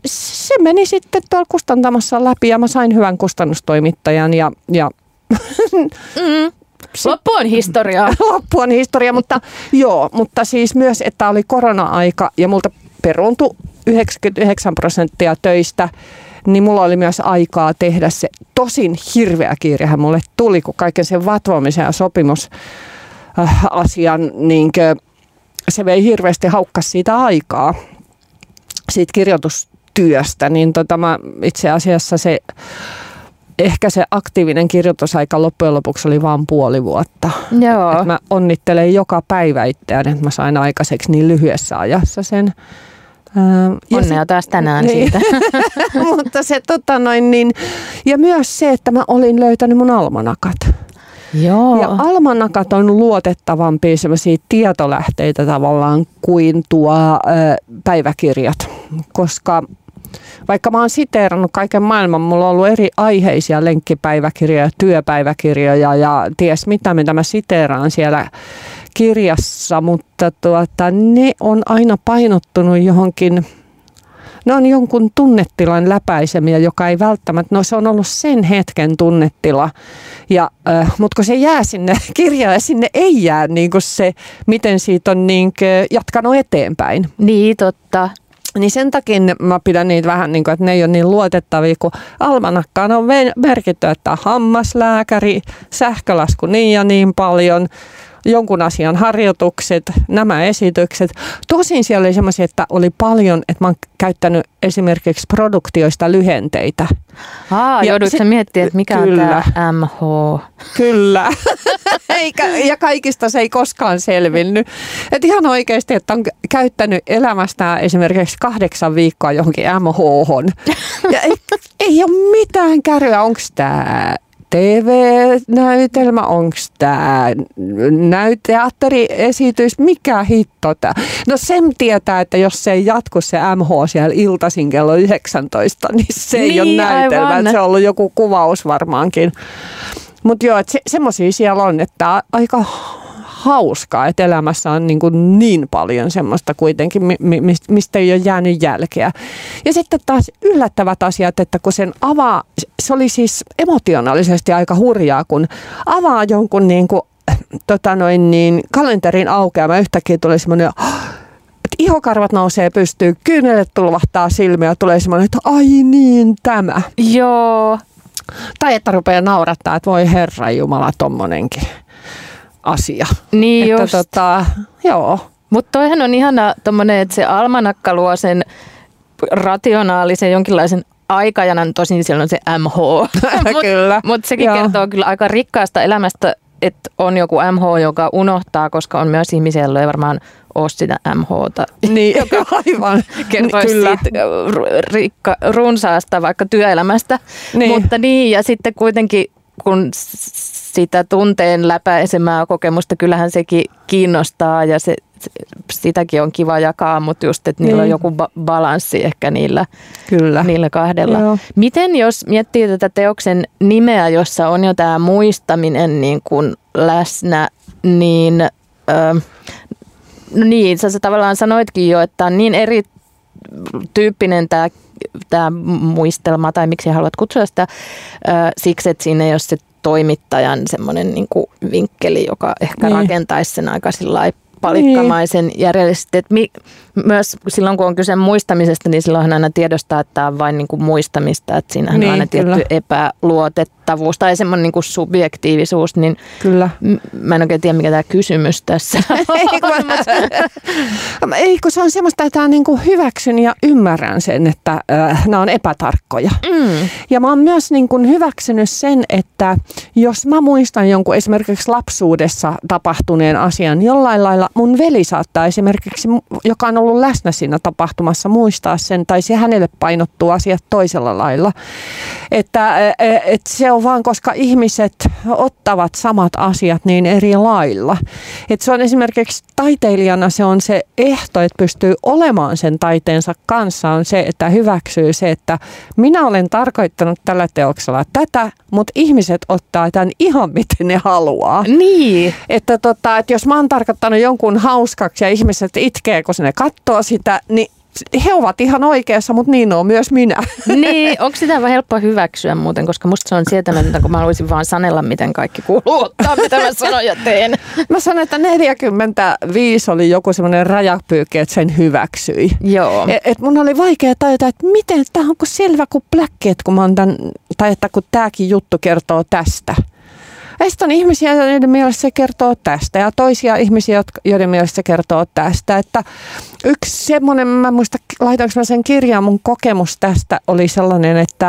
se 0.07 0.55
meni 0.62 0.87
sitten 0.87 1.22
tuolla 1.31 1.46
kustantamassa 1.49 2.25
läpi 2.25 2.49
ja 2.49 2.59
mä 2.59 2.66
sain 2.66 2.94
hyvän 2.94 3.18
kustannustoimittajan 3.18 4.35
ja, 4.35 4.53
ja 4.72 4.90
mm. 6.16 6.53
Loppu 7.05 7.31
on 7.33 7.46
historiaa. 7.46 8.09
Loppu 8.31 8.61
on 8.61 8.70
historia, 8.70 9.12
mutta 9.12 9.40
joo, 9.72 10.09
mutta 10.12 10.44
siis 10.44 10.75
myös, 10.75 11.03
että 11.07 11.29
oli 11.29 11.42
korona-aika 11.46 12.31
ja 12.37 12.49
multa 12.49 12.70
peruuntui 13.03 13.51
99 13.87 14.75
prosenttia 14.75 15.37
töistä, 15.42 15.88
niin 16.46 16.62
mulla 16.62 16.82
oli 16.82 16.96
myös 16.96 17.20
aikaa 17.20 17.74
tehdä 17.74 18.11
se. 18.11 18.28
Tosin 18.54 18.96
hirveä 19.14 19.54
kiirehän 19.61 20.00
mulle 20.00 20.20
tuli, 20.37 20.62
kun 20.62 20.74
kaiken 20.76 21.04
sen 21.04 21.26
vatvomisen 21.26 21.85
ja 21.85 21.92
sopimus 21.92 22.50
Äh, 23.38 23.66
asian, 23.70 24.30
niin 24.35 24.70
se 25.68 25.85
vei 25.85 26.02
hirveästi 26.02 26.46
haukkas 26.46 26.90
siitä 26.90 27.18
aikaa, 27.18 27.74
siitä 28.92 29.11
kirjoitustyöstä, 29.12 30.48
niin 30.48 30.72
tota 30.72 30.96
mä 30.96 31.18
itse 31.42 31.70
asiassa 31.70 32.18
se 32.18 32.38
ehkä 33.59 33.90
se 33.90 34.04
aktiivinen 34.11 34.68
kirjoitusaika 34.68 35.42
loppujen 35.42 35.74
lopuksi 35.74 36.09
oli 36.09 36.22
vain 36.22 36.46
puoli 36.46 36.85
vuotta. 36.85 37.30
Joo. 37.61 38.00
Et 38.00 38.06
mä 38.06 38.18
onnittelen 38.30 38.94
joka 38.94 39.22
päivä 39.28 39.64
itseään, 39.64 40.09
että 40.09 40.24
mä 40.24 40.30
sain 40.30 40.56
aikaiseksi 40.56 41.11
niin 41.11 41.28
lyhyessä 41.28 41.78
ajassa 41.78 42.22
sen. 42.22 42.52
Ja 43.90 43.99
Onnea 43.99 44.20
sit, 44.20 44.29
taas 44.29 44.49
tänään 44.49 44.85
niin. 44.85 45.12
siitä. 45.12 45.20
Mutta 46.16 46.42
se 46.42 46.61
tota 46.66 46.99
noin 46.99 47.31
niin, 47.31 47.51
ja 48.07 48.18
myös 48.18 48.59
se, 48.59 48.70
että 48.70 48.90
mä 48.90 49.05
olin 49.09 49.40
löytänyt 49.40 49.79
mun 49.79 49.90
almanakat. 49.90 50.57
Joo. 51.35 51.81
Ja 51.81 51.88
almanakat 51.88 52.72
on 52.72 52.87
luotettavampia 52.87 53.96
sellaisia 53.96 54.37
tietolähteitä 54.49 55.46
tavallaan 55.46 56.07
kuin 56.22 56.62
tuo 56.68 56.94
ö, 56.94 57.18
päiväkirjat, 57.85 58.70
koska 59.12 59.62
vaikka 60.49 60.70
mä 60.70 60.81
oon 60.81 60.90
siteerannut 60.90 61.51
kaiken 61.53 61.83
maailman, 61.83 62.20
mulla 62.20 62.44
on 62.44 62.51
ollut 62.51 62.68
eri 62.68 62.88
aiheisia 62.96 63.64
lenkkipäiväkirjoja, 63.64 64.70
työpäiväkirjoja 64.79 65.94
ja 65.94 66.27
ties 66.37 66.66
mitä, 66.66 66.94
mitä 66.94 67.12
mä 67.12 67.22
siteeraan 67.22 67.90
siellä 67.90 68.31
kirjassa, 68.96 69.80
mutta 69.80 70.30
tuota, 70.30 70.90
ne 70.90 71.32
on 71.40 71.62
aina 71.66 71.96
painottunut 72.04 72.82
johonkin 72.82 73.46
ne 74.44 74.54
on 74.54 74.66
jonkun 74.66 75.11
tunnetilan 75.14 75.88
läpäisemiä, 75.88 76.59
joka 76.59 76.88
ei 76.88 76.98
välttämättä, 76.98 77.54
no 77.54 77.62
se 77.62 77.76
on 77.76 77.87
ollut 77.87 78.06
sen 78.06 78.42
hetken 78.42 78.96
tunnetila, 78.98 79.70
ja, 80.30 80.50
äh, 80.68 80.94
mutta 80.98 81.14
kun 81.16 81.24
se 81.24 81.35
jää 81.35 81.64
sinne 81.64 81.96
kirjaan 82.16 82.54
ja 82.54 82.61
sinne 82.61 82.87
ei 82.94 83.24
jää 83.24 83.48
niin 83.48 83.70
kuin 83.70 83.82
se, 83.82 84.12
miten 84.46 84.80
siitä 84.80 85.11
on 85.11 85.26
niin 85.26 85.52
jatkanut 85.90 86.37
eteenpäin. 86.37 87.09
Niin, 87.18 87.56
totta. 87.56 88.11
Niin 88.59 88.70
sen 88.70 88.90
takia 88.90 89.20
mä 89.40 89.61
pidän 89.64 89.88
niitä 89.88 90.09
vähän 90.09 90.32
niin 90.32 90.44
kuin, 90.44 90.52
että 90.52 90.64
ne 90.64 90.72
ei 90.72 90.82
ole 90.82 90.92
niin 90.92 91.11
luotettavia, 91.11 91.74
kun 91.78 91.90
almanakkaan 92.20 92.92
on 92.92 93.04
merkitty, 93.37 93.87
että 93.87 94.16
hammaslääkäri, 94.20 95.40
sähkölasku 95.70 96.46
niin 96.46 96.72
ja 96.72 96.85
niin 96.85 97.14
paljon, 97.14 97.68
jonkun 98.26 98.62
asian 98.62 98.96
harjoitukset, 98.96 99.82
nämä 100.08 100.44
esitykset. 100.44 101.10
Tosin 101.48 101.84
siellä 101.84 102.06
oli 102.06 102.14
semmoisia, 102.14 102.44
että 102.44 102.66
oli 102.70 102.90
paljon, 102.90 103.42
että 103.48 103.64
mä 103.64 103.68
oon 103.68 103.74
käyttänyt 103.98 104.46
esimerkiksi 104.62 105.26
produktioista 105.28 106.12
lyhenteitä. 106.12 106.86
Aa, 107.50 107.84
ja 107.84 107.90
joudutko 107.90 108.24
miettimään, 108.24 108.66
että 108.66 108.76
mikä 108.76 108.98
kyllä, 108.98 109.36
on 109.36 109.52
tämä 109.54 109.72
MH? 109.72 110.00
Kyllä. 110.76 111.28
Eikä, 112.08 112.46
ja 112.46 112.76
kaikista 112.76 113.28
se 113.28 113.40
ei 113.40 113.48
koskaan 113.48 114.00
selvinnyt. 114.00 114.66
Et 115.12 115.24
ihan 115.24 115.46
oikeasti, 115.46 115.94
että 115.94 116.14
on 116.14 116.24
käyttänyt 116.50 117.02
elämästään 117.06 117.80
esimerkiksi 117.80 118.36
kahdeksan 118.40 118.94
viikkoa 118.94 119.32
johonkin 119.32 119.64
MH. 119.64 119.98
Ja 121.12 121.20
ei, 121.20 121.34
ei 121.80 122.04
ole 122.04 122.30
mitään 122.30 122.82
kärryä, 122.82 123.22
onko 123.22 123.40
tämä 123.54 124.16
TV-näytelmä, 124.50 126.20
onko 126.22 126.56
tämä 126.78 127.26
teatteriesitys, 128.46 129.78
mikä 129.78 130.22
hitto 130.22 130.74
tämä? 130.74 130.92
No 131.28 131.37
sen 131.37 131.64
tietää, 131.78 132.20
että 132.20 132.37
jos 132.37 132.64
se 132.64 132.72
ei 132.72 132.87
jatku 132.87 133.20
se 133.20 133.38
MH 133.56 133.68
siellä 133.87 134.14
iltaisin 134.14 134.70
kello 134.70 134.94
19, 134.96 135.88
niin 135.92 136.06
se 136.11 136.38
ei 136.38 136.48
Niin, 136.48 136.62
ole 136.62 136.72
näytelmä, 136.76 137.26
aivan. 137.28 137.52
se 137.52 137.59
on 137.59 137.64
ollut 137.66 137.80
joku 137.80 138.12
kuvaus 138.14 138.64
varmaankin. 138.66 139.32
Mutta 140.22 140.46
joo, 140.46 140.62
se, 140.68 140.80
semmoisia 140.87 141.32
siellä 141.32 141.62
on, 141.62 141.80
että 141.80 142.22
aika 142.32 142.64
hauskaa, 143.46 144.06
että 144.06 144.24
elämässä 144.24 144.70
on 144.70 144.87
niin, 144.87 144.98
kuin 144.98 145.38
niin 145.38 145.68
paljon 145.70 146.11
semmoista 146.11 146.54
kuitenkin, 146.54 147.04
mi- 147.04 147.16
mi- 147.20 147.40
mist- 147.40 147.70
mistä 147.72 147.98
ei 147.98 148.12
ole 148.12 148.20
jäänyt 148.24 148.62
jälkeä. 148.62 149.11
Ja 149.64 149.72
sitten 149.72 150.00
taas 150.06 150.30
yllättävät 150.42 151.02
asiat, 151.02 151.40
että 151.40 151.59
kun 151.59 151.72
sen 151.72 151.92
avaa, 152.00 152.42
se 152.82 152.94
oli 152.94 153.09
siis 153.09 153.44
emotionaalisesti 153.59 154.52
aika 154.52 154.74
hurjaa, 154.74 155.24
kun 155.24 155.46
avaa 155.87 156.24
jonkun 156.24 156.68
niin 156.68 156.88
kuin, 156.88 157.02
tota 157.66 157.96
noin 157.96 158.30
niin, 158.30 158.61
kalenterin 158.72 159.28
aukeama 159.28 159.78
yhtäkkiä 159.78 160.18
tulee 160.18 160.38
semmoinen 160.38 160.70
että 161.64 161.76
ihokarvat 161.78 162.32
nousee 162.32 162.70
pystyyn, 162.70 163.16
kyynelet 163.24 163.68
tulvahtaa 163.74 164.28
silmiä 164.28 164.68
ja 164.68 164.76
tulee 164.76 165.00
semmoinen, 165.00 165.24
että 165.24 165.38
ai 165.44 165.66
niin 165.66 166.35
tämä. 166.42 166.82
Joo, 166.98 167.78
Tai 168.59 168.74
että 168.74 168.90
rupeaa 168.90 169.20
naurattaa, 169.20 169.76
että 169.76 169.90
voi 169.90 170.12
herra 170.12 170.50
jumala 170.50 170.90
tommonenkin 170.98 171.62
asia. 172.66 173.07
niin 173.33 173.70
että 173.70 173.83
just. 173.83 173.92
tota, 173.92 174.46
joo. 174.85 175.31
Mutta 175.50 175.79
toihan 175.79 176.02
on 176.02 176.14
ihana 176.14 176.55
tommonen, 176.64 176.98
että 176.98 177.14
se 177.14 177.24
almanakka 177.24 177.94
luo 177.94 178.16
sen 178.16 178.42
rationaalisen 179.33 180.33
jonkinlaisen 180.33 180.85
aikajanan, 181.09 181.74
tosin 181.74 182.05
siellä 182.05 182.22
on 182.22 182.29
se 182.29 182.38
MH. 182.59 182.76
Kyllä. 183.62 184.00
Mutta 184.05 184.29
sekin 184.29 184.46
Joo. 184.46 184.57
kertoo 184.57 184.88
kyllä 184.88 185.07
aika 185.07 185.29
rikkaasta 185.29 185.83
elämästä, 185.83 186.35
että 186.62 186.90
on 186.98 187.16
joku 187.16 187.37
MH, 187.52 187.81
joka 187.83 188.11
unohtaa, 188.12 188.70
koska 188.70 189.00
on 189.00 189.09
myös 189.09 189.33
ihmisiä, 189.33 189.62
joilla 189.62 189.81
ei 189.81 189.87
varmaan 189.87 190.20
ole 190.55 190.68
sitä 190.68 190.96
MHta. 191.14 191.66
Niin, 191.88 192.16
aivan. 192.66 193.02
Kertoisi 193.29 193.66
Kyllä. 193.66 193.98
siitä 194.02 194.20
rikka, 194.92 195.37
runsaasta 195.55 196.22
vaikka 196.22 196.46
työelämästä. 196.46 197.18
Niin. 197.55 197.70
Mutta 197.70 197.98
niin, 197.98 198.31
ja 198.31 198.42
sitten 198.42 198.74
kuitenkin 198.74 199.26
kun 199.64 199.90
sitä 199.92 201.05
tunteen 201.05 201.69
läpäisemää 201.69 202.47
kokemusta, 202.47 202.97
kyllähän 202.97 203.31
sekin 203.31 203.64
kiinnostaa 203.87 204.64
ja 204.64 204.79
se, 204.81 204.97
sitäkin 205.73 206.23
on 206.23 206.33
kiva 206.33 206.59
jakaa, 206.59 207.01
mutta 207.01 207.27
just, 207.27 207.49
että 207.49 207.64
niillä 207.64 207.81
on 207.81 207.85
Niin. 207.85 207.90
joku 207.90 208.09
ba- 208.11 208.40
balanssi 208.40 209.05
ehkä 209.05 209.31
niillä, 209.31 209.66
Kyllä. 210.09 210.42
niillä 210.42 210.71
kahdella. 210.71 211.19
Joo. 211.19 211.38
Miten 211.57 211.97
jos 211.97 212.27
miettii 212.27 212.69
tätä 212.69 212.88
teoksen 212.88 213.45
nimeä, 213.61 214.09
jossa 214.09 214.49
on 214.49 214.64
jo 214.64 214.75
tämä 214.75 214.99
muistaminen 214.99 216.01
niin 216.01 216.21
kuin 216.25 216.55
läsnä, 216.75 217.49
niin, 217.83 218.40
ö, 218.90 219.21
no 220.35 220.45
niin, 220.45 220.79
sä, 220.79 220.90
sä 220.90 221.01
tavallaan 221.01 221.37
sanoitkin 221.37 221.88
jo, 221.88 222.01
että 222.01 222.25
on 222.25 222.38
niin 222.38 222.55
eri 222.55 222.83
tyyppinen 223.95 224.49
tämä 224.49 224.69
tämä 225.30 225.50
muistelma, 225.80 226.52
tai 226.52 226.66
miksi 226.66 226.90
haluat 226.90 227.16
kutsua 227.16 227.46
sitä, 227.46 227.66
siksi, 228.59 228.88
että 228.90 229.04
siinä 229.04 229.24
ei 229.24 229.30
ole 229.32 229.38
se 229.38 229.56
toimittajan 229.82 230.61
semmoinen 230.66 231.14
niin 231.14 231.26
vinkkeli, 231.70 232.26
joka 232.28 232.52
ehkä 232.61 232.87
Niin. 232.87 232.96
rakentaisi 232.98 233.54
sen 233.54 233.68
aika 233.68 233.92
sillä 233.92 234.32
palikkamaisen 234.61 235.50
järjellisesti. 235.56 236.18
Että 236.18 236.35
mi, 236.35 236.50
myös 237.04 237.37
silloin, 237.48 237.76
kun 237.76 237.87
on 237.87 237.94
kyse 237.96 238.16
muistamisesta, 238.16 238.88
niin 238.88 239.02
silloinhan 239.02 239.32
aina 239.32 239.50
tiedostaa, 239.50 240.00
että 240.00 240.11
tämä 240.14 240.26
on 240.26 240.38
vain 240.38 240.59
niin 240.59 240.68
kuin 240.68 240.82
muistamista, 240.82 241.56
että 241.56 241.72
siinähän 241.72 242.00
Niin, 242.00 242.09
on 242.09 242.12
aina 242.12 242.26
tietty 242.26 242.52
kyllä. 242.52 242.66
epäluotettavuus 242.70 244.18
tai 244.18 244.37
semmoinen 244.37 244.62
niin 244.62 244.72
kuin 244.72 244.82
subjektiivisuus, 244.82 245.96
niin 245.96 246.16
Kyllä. 246.42 246.70
mä 247.20 247.35
en 247.35 247.42
oikein 247.42 247.61
tiedä, 247.61 247.76
mikä 247.76 247.90
tämä 247.90 248.02
kysymys 248.02 248.62
tässä 248.62 248.98
ei, 249.35 249.61
kun, 249.61 249.87
mä- 251.28 251.37
ei, 251.37 251.59
kun 251.62 251.70
se 251.70 251.82
on 251.82 251.90
semmoista, 251.90 252.24
että 252.24 252.38
mä 252.40 252.48
niinku 252.48 252.76
hyväksyn 252.87 253.38
ja 253.38 253.54
ymmärrän 253.62 254.20
sen, 254.20 254.46
että 254.46 254.80
äh, 254.92 255.28
nämä 255.28 255.42
on 255.42 255.48
epätarkkoja. 255.48 256.30
Mm. 256.52 256.88
Ja 257.11 257.20
mä 257.20 257.28
oon 257.28 257.38
myös 257.38 257.70
niin 257.70 257.88
kuin 257.88 258.09
hyväksynyt 258.09 258.70
sen, 258.70 259.04
että 259.09 259.56
jos 259.94 260.26
mä 260.26 260.40
muistan 260.40 260.88
jonkun 260.90 261.16
esimerkiksi 261.16 261.68
lapsuudessa 261.70 262.52
tapahtuneen 262.68 263.37
asian 263.37 263.82
jollain 263.82 264.24
lailla, 264.24 264.48
mun 264.54 264.78
veli 264.78 265.04
saattaa 265.04 265.46
esimerkiksi, 265.46 266.09
joka 266.44 266.66
on 266.66 266.78
ollut 266.78 266.86
läsnä 266.94 267.33
siinä 267.33 267.59
tapahtumassa, 267.62 268.29
muistaa 268.29 268.79
sen, 268.79 269.07
tai 269.07 269.22
se 269.22 269.35
hänelle 269.35 269.68
painottuu 269.79 270.31
asiat 270.31 270.64
toisella 270.70 271.18
lailla. 271.18 271.53
Että 272.31 272.94
et 273.25 273.46
se 273.46 273.72
on 273.72 273.83
vaan, 273.83 274.03
koska 274.03 274.33
ihmiset 274.33 275.09
ottavat 275.29 275.94
samat 275.94 276.33
asiat 276.37 276.85
niin 276.85 277.07
eri 277.07 277.37
lailla. 277.37 277.96
Et 278.51 278.61
se 278.61 278.72
on 278.72 278.81
esimerkiksi 278.81 279.44
taiteilijana 279.57 280.31
se 280.31 280.44
on 280.44 280.61
se 280.61 280.83
ehto, 280.99 281.40
että 281.40 281.55
pystyy 281.59 281.94
olemaan 282.03 282.57
sen 282.57 282.79
taiteensa 282.79 283.33
kanssa, 283.46 283.88
on 283.90 284.05
se, 284.05 284.20
että 284.20 284.49
hyväksyy 284.49 285.12
se, 285.12 285.31
että 285.31 285.59
minä 285.96 286.27
olen 286.27 286.51
tarkoittanut 286.51 287.18
tällä 287.25 287.49
teoksella 287.55 288.05
tätä, 288.12 288.51
mutta 288.70 288.92
ihmiset 288.94 289.40
ottaa 289.49 289.90
tämän 289.90 290.11
ihan 290.18 290.51
miten 290.51 290.88
ne 290.88 291.01
haluaa. 291.05 291.62
Niin, 291.62 292.35
Että, 292.49 292.79
tota, 292.79 293.18
että 293.18 293.33
jos 293.33 293.46
mä 293.46 293.57
oon 293.57 293.68
tarkoittanut 293.68 294.20
jonkun 294.20 294.57
hauskaksi 294.57 295.25
ja 295.25 295.29
ihmiset 295.29 295.77
itkee, 295.77 296.22
kun 296.22 296.35
ne 296.38 296.53
katsoo 296.53 296.75
sitä, 297.02 297.40
niin 297.48 297.68
he 298.24 298.34
ovat 298.34 298.60
ihan 298.60 298.84
oikeassa, 298.84 299.32
mutta 299.32 299.50
niin 299.50 299.72
on 299.72 299.86
myös 299.86 300.12
minä. 300.12 300.36
niin, 300.66 301.22
onko 301.22 301.36
sitä 301.36 301.54
vähän 301.54 301.70
helppo 301.70 302.00
hyväksyä 302.00 302.54
muuten, 302.54 302.86
koska 302.86 303.08
musta 303.08 303.28
se 303.28 303.34
on 303.34 303.42
sietämätöntä, 303.50 304.00
kun 304.00 304.10
mä 304.10 304.18
haluaisin 304.18 304.48
vaan 304.48 304.64
sanella, 304.64 305.02
miten 305.02 305.32
kaikki 305.32 305.62
kuuluu 305.62 305.82
ottaa, 305.86 306.36
mitä 306.36 306.56
mä 306.56 306.72
sanon 306.72 307.04
ja 307.04 307.16
teen. 307.24 307.54
Mä 307.88 308.00
sanoin, 308.00 308.22
että 308.22 308.38
45 308.38 309.90
oli 309.90 310.10
joku 310.10 310.32
semmoinen 310.32 310.66
rajapyykki, 310.66 311.38
että 311.38 311.54
sen 311.54 311.76
hyväksyi. 311.78 312.50
Joo. 312.60 313.06
Et, 313.08 313.22
et 313.24 313.38
mun 313.38 313.58
oli 313.58 313.76
vaikea 313.76 314.14
tajuta, 314.18 314.48
että 314.48 314.66
miten 314.66 315.04
tämä 315.12 315.28
on 315.30 315.36
kuin 315.36 315.48
selvä 315.48 315.84
kuin 315.90 316.04
pläkkeet, 316.10 316.62
kun 316.64 316.74
mä 316.74 316.80
oon 316.80 316.94
tän, 316.94 317.16
tai 317.56 317.72
että 317.72 317.88
kun 317.88 318.02
tämäkin 318.10 318.48
juttu 318.48 318.78
kertoo 318.78 319.24
tästä. 319.30 319.74
Ja 320.61 320.71
sitten 320.71 320.87
on 320.87 320.92
ihmisiä, 320.92 321.35
joiden 321.35 321.71
mielestä 321.71 322.01
se 322.01 322.11
kertoo 322.11 322.55
tästä 322.55 322.99
ja 322.99 323.11
toisia 323.16 323.57
ihmisiä, 323.57 324.05
joiden 324.25 324.51
mielestä 324.51 324.77
se 324.77 324.83
kertoo 324.83 325.25
tästä. 325.35 325.79
Että 325.79 326.05
yksi 326.64 327.07
semmoinen, 327.07 327.49
mä 327.49 327.71
muista 327.71 327.99
laitoinko 328.21 328.53
mä 328.57 328.64
sen 328.64 328.85
kirjaan, 328.85 329.25
mun 329.25 329.40
kokemus 329.42 329.97
tästä 330.01 330.40
oli 330.47 330.69
sellainen, 330.69 331.16
että 331.16 331.49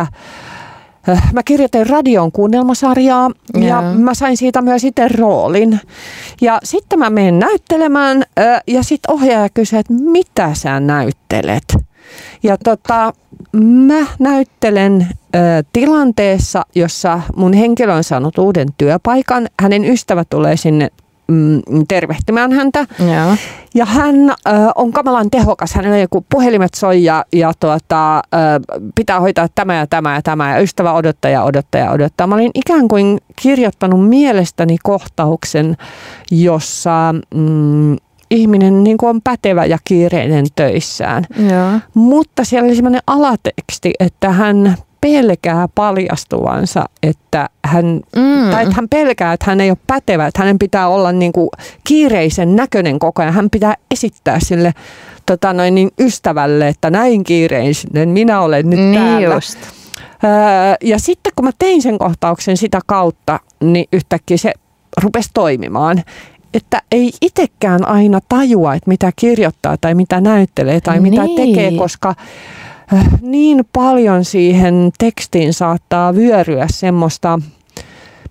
äh, 1.10 1.34
Mä 1.34 1.44
kirjoitin 1.44 1.88
radion 1.88 2.32
kuunnelmasarjaa 2.32 3.32
ja 3.60 3.82
Joo. 3.82 3.94
mä 3.94 4.14
sain 4.14 4.38
siitä 4.38 4.62
myös 4.62 4.84
itse 4.84 5.08
roolin. 5.08 5.80
Ja 6.42 6.60
sitten 6.64 7.00
mä 7.00 7.10
menen 7.10 7.40
näyttelemään 7.40 8.24
äh, 8.40 8.62
ja 8.68 8.84
sitten 8.84 9.16
ohjaaja 9.16 9.50
kysyi, 9.50 9.80
että 9.80 9.94
mitä 9.94 10.50
sä 10.54 10.80
näyttelet? 10.80 11.64
Ja 12.44 12.58
tota, 12.64 13.14
mä 13.62 14.06
näyttelen 14.20 15.08
ö, 15.36 15.40
tilanteessa, 15.74 16.66
jossa 16.76 17.22
mun 17.36 17.54
henkilö 17.54 17.94
on 17.94 18.04
saanut 18.04 18.38
uuden 18.38 18.68
työpaikan. 18.78 19.48
Hänen 19.60 19.86
ystävä 19.86 20.24
tulee 20.30 20.58
sinne 20.58 20.90
mm, 21.28 21.62
tervehtimään 21.88 22.52
häntä. 22.52 22.86
Joo. 23.00 23.36
Ja 23.76 23.86
hän 23.86 24.30
ö, 24.30 24.34
on 24.76 24.92
kamalan 24.92 25.30
tehokas. 25.30 25.74
Hänellä 25.74 25.98
joku 25.98 26.26
puhelimet 26.30 26.74
soi 26.74 27.04
ja, 27.04 27.26
ja 27.34 27.52
tuota, 27.60 28.18
ö, 28.18 28.20
pitää 28.96 29.20
hoitaa 29.20 29.48
tämä 29.56 29.76
ja 29.76 29.88
tämä 29.88 30.16
ja 30.16 30.22
tämä. 30.22 30.54
Ja 30.54 30.60
ystävä 30.60 30.94
odottaa 30.94 31.32
ja 31.32 31.44
odottaa 31.44 31.82
ja 31.82 31.92
odottaa. 31.92 32.28
Mä 32.28 32.36
olin 32.36 32.52
ikään 32.56 32.88
kuin 32.88 33.18
kirjoittanut 33.42 34.10
mielestäni 34.10 34.78
kohtauksen, 34.84 35.78
jossa 36.32 37.16
mm, 37.36 37.98
ihminen 38.32 38.84
niin 38.84 38.98
kuin 38.98 39.10
on 39.10 39.22
pätevä 39.22 39.66
ja 39.66 39.78
kiireinen 39.84 40.46
töissään. 40.56 41.26
Joo. 41.50 41.80
Mutta 41.94 42.44
siellä 42.44 42.66
oli 42.68 42.76
sellainen 42.76 43.02
alateksti, 43.08 43.94
että 44.00 44.30
hän 44.32 44.76
pelkää 45.02 45.68
paljastuvansa, 45.76 46.86
että 47.04 47.50
hän, 47.66 47.86
Mm. 48.16 48.52
tai 48.52 48.64
että 48.64 48.76
hän 48.76 48.90
pelkää, 48.90 49.34
että 49.34 49.46
hän 49.46 49.62
ei 49.62 49.70
ole 49.70 49.78
pätevä, 49.88 50.28
että 50.28 50.42
hänen 50.42 50.60
pitää 50.60 50.88
olla 50.88 51.12
niin 51.12 51.34
kuin 51.34 51.50
kiireisen 51.84 52.56
näköinen 52.56 53.00
koko 53.00 53.22
ajan. 53.22 53.34
Hän 53.34 53.50
pitää 53.50 53.76
esittää 53.92 54.40
sille 54.40 54.74
tota 55.26 55.54
noin, 55.54 55.76
niin 55.76 55.90
ystävälle, 56.00 56.68
että 56.68 56.90
näin 56.90 57.24
kiireisen 57.24 58.10
minä 58.10 58.42
olen 58.42 58.70
nyt 58.70 58.80
Niin 58.80 58.94
täällä. 59.02 59.36
just. 59.36 59.58
Öö, 60.24 60.30
ja 60.84 61.00
sitten 61.00 61.32
kun 61.36 61.46
mä 61.46 61.52
tein 61.60 61.82
sen 61.82 61.98
kohtauksen 61.98 62.58
sitä 62.58 62.80
kautta, 62.86 63.40
niin 63.64 63.86
yhtäkkiä 63.94 64.38
se 64.38 64.54
rupesi 65.04 65.30
toimimaan. 65.34 66.04
Että 66.58 66.82
ei 66.92 67.12
itsekään 67.22 67.88
aina 67.88 68.20
tajua, 68.30 68.74
että 68.74 68.90
mitä 68.90 69.12
kirjoittaa 69.16 69.78
tai 69.82 69.96
mitä 69.96 70.22
näyttelee 70.22 70.82
tai 70.82 71.00
mitä 71.00 71.24
Niin. 71.24 71.56
tekee, 71.56 71.78
koska 71.78 72.10
äh, 72.94 73.08
niin 73.22 73.68
paljon 73.74 74.26
siihen 74.26 74.92
tekstiin 74.98 75.54
saattaa 75.54 76.16
vyöryä 76.16 76.68
semmoista, 76.72 77.40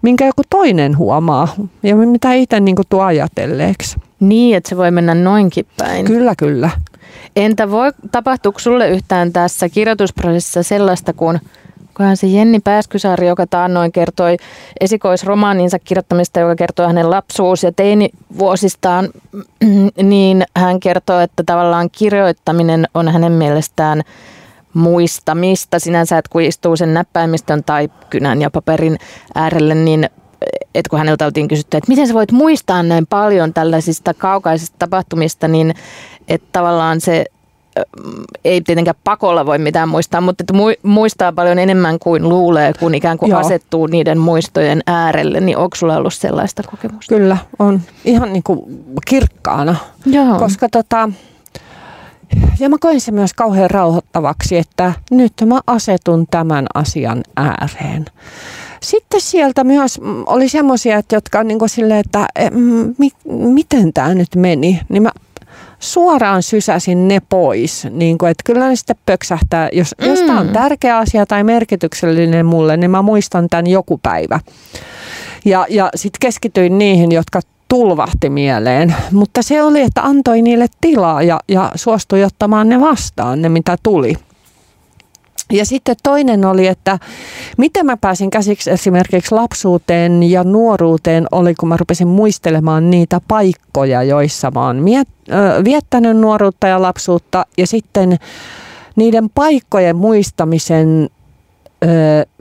minkä 0.02 0.26
joku 0.26 0.42
toinen 0.50 0.98
huomaa 0.98 1.48
ja 1.82 1.96
mitä 1.96 2.32
itse 2.32 2.60
niin 2.60 2.76
tuo 2.88 3.02
ajatelleeksi. 3.02 3.96
Niin, 4.20 4.56
että 4.56 4.68
se 4.68 4.76
voi 4.76 4.90
mennä 4.90 5.14
noinkin 5.14 5.66
päin. 5.78 6.06
Kyllä, 6.06 6.34
kyllä. 6.38 6.70
Entä 7.36 7.70
voi, 7.70 7.92
tapahtuuko 8.12 8.58
sulle 8.58 8.88
yhtään 8.88 9.32
tässä 9.32 9.68
kirjoitusprosessissa 9.68 10.62
sellaista, 10.62 11.12
kun 11.12 11.38
Onkohan 11.96 12.16
se 12.16 12.26
Jenni 12.26 12.60
Pääskysaari, 12.60 13.26
joka 13.26 13.46
taannoin 13.46 13.92
kertoi 13.92 14.36
esikoisromaaninsa 14.80 15.78
kirjoittamista, 15.78 16.40
joka 16.40 16.56
kertoo 16.56 16.86
hänen 16.86 17.10
lapsuus- 17.10 17.62
ja 17.62 17.72
teinivuosistaan, 17.72 19.08
niin 20.02 20.44
hän 20.56 20.80
kertoo, 20.80 21.20
että 21.20 21.42
tavallaan 21.46 21.90
kirjoittaminen 21.90 22.86
on 22.94 23.08
hänen 23.08 23.32
mielestään 23.32 24.02
muistamista. 24.74 25.78
Sinänsä, 25.78 26.18
että 26.18 26.28
kun 26.32 26.42
istuu 26.42 26.76
sen 26.76 26.94
näppäimistön 26.94 27.64
tai 27.64 27.88
kynän 28.10 28.42
ja 28.42 28.50
paperin 28.50 28.98
äärelle, 29.34 29.74
niin 29.74 30.10
että 30.74 30.90
kun 30.90 30.98
häneltä 30.98 31.26
oltiin 31.26 31.48
kysytty, 31.48 31.76
että 31.76 31.92
miten 31.92 32.06
sä 32.06 32.14
voit 32.14 32.32
muistaa 32.32 32.82
näin 32.82 33.06
paljon 33.06 33.54
tällaisista 33.54 34.14
kaukaisista 34.14 34.76
tapahtumista, 34.78 35.48
niin 35.48 35.74
että 36.28 36.48
tavallaan 36.52 37.00
se 37.00 37.24
ei 38.44 38.60
tietenkään 38.60 38.96
pakolla 39.04 39.46
voi 39.46 39.58
mitään 39.58 39.88
muistaa, 39.88 40.20
mutta 40.20 40.42
että 40.42 40.54
muistaa 40.82 41.32
paljon 41.32 41.58
enemmän 41.58 41.98
kuin 41.98 42.28
luulee, 42.28 42.72
kun 42.80 42.94
ikään 42.94 43.18
kuin 43.18 43.30
Joo. 43.30 43.40
asettuu 43.40 43.86
niiden 43.86 44.18
muistojen 44.18 44.82
äärelle. 44.86 45.40
Niin 45.40 45.58
onko 45.58 45.76
sulla 45.76 45.96
ollut 45.96 46.14
sellaista 46.14 46.62
kokemusta? 46.62 47.14
Kyllä, 47.14 47.36
on 47.58 47.80
ihan 48.04 48.32
niin 48.32 48.42
kuin 48.42 48.84
kirkkaana. 49.06 49.76
Joo. 50.06 50.38
Koska 50.38 50.68
tota, 50.68 51.10
ja 52.58 52.68
mä 52.68 52.76
koin 52.80 53.00
se 53.00 53.12
myös 53.12 53.34
kauhean 53.34 53.70
rauhoittavaksi, 53.70 54.56
että 54.56 54.92
nyt 55.10 55.32
mä 55.46 55.60
asetun 55.66 56.26
tämän 56.30 56.66
asian 56.74 57.22
ääreen. 57.36 58.04
Sitten 58.82 59.20
sieltä 59.20 59.64
myös 59.64 60.00
oli 60.26 60.48
semmoisia, 60.48 61.02
jotka 61.12 61.38
on 61.38 61.48
niin 61.48 61.58
kuin 61.58 61.68
silleen, 61.68 62.00
että 62.00 62.26
mi, 62.98 63.10
miten 63.28 63.92
tämä 63.92 64.14
nyt 64.14 64.36
meni. 64.36 64.80
Niin 64.88 65.02
mä 65.02 65.10
suoraan 65.78 66.42
sysäsin 66.42 67.08
ne 67.08 67.20
pois. 67.28 67.86
Niin 67.90 68.18
kuin, 68.18 68.30
että 68.30 68.42
kyllä 68.44 68.68
ne 68.68 68.76
sitten 68.76 68.96
pöksähtää. 69.06 69.68
Jos, 69.72 69.94
mm. 70.00 70.06
jos 70.06 70.20
tämä 70.20 70.40
on 70.40 70.48
tärkeä 70.48 70.98
asia 70.98 71.26
tai 71.26 71.44
merkityksellinen 71.44 72.46
mulle, 72.46 72.76
niin 72.76 72.90
mä 72.90 73.02
muistan 73.02 73.48
tämän 73.48 73.66
joku 73.66 73.98
päivä. 74.02 74.40
Ja, 75.44 75.66
ja 75.68 75.90
sitten 75.94 76.18
keskityin 76.20 76.78
niihin, 76.78 77.12
jotka 77.12 77.40
tulvahti 77.68 78.30
mieleen. 78.30 78.94
Mutta 79.12 79.42
se 79.42 79.62
oli, 79.62 79.80
että 79.80 80.02
antoi 80.02 80.42
niille 80.42 80.66
tilaa 80.80 81.22
ja, 81.22 81.40
ja 81.48 81.72
suostui 81.74 82.24
ottamaan 82.24 82.68
ne 82.68 82.80
vastaan, 82.80 83.42
ne 83.42 83.48
mitä 83.48 83.76
tuli. 83.82 84.14
Ja 85.52 85.66
sitten 85.66 85.96
toinen 86.02 86.44
oli, 86.44 86.66
että 86.66 86.98
miten 87.58 87.86
mä 87.86 87.96
pääsin 87.96 88.30
käsiksi 88.30 88.70
esimerkiksi 88.70 89.34
lapsuuteen 89.34 90.22
ja 90.22 90.44
nuoruuteen 90.44 91.26
oli, 91.32 91.54
kun 91.54 91.68
mä 91.68 91.76
rupesin 91.76 92.08
muistelemaan 92.08 92.90
niitä 92.90 93.20
paikkoja, 93.28 94.02
joissa 94.02 94.50
mä 94.50 94.66
oon 94.66 94.76
miet- 94.76 95.34
viettänyt 95.64 96.16
nuoruutta 96.16 96.66
ja 96.66 96.82
lapsuutta. 96.82 97.46
Ja 97.58 97.66
sitten 97.66 98.18
niiden 98.96 99.30
paikkojen 99.30 99.96
muistamisen 99.96 101.10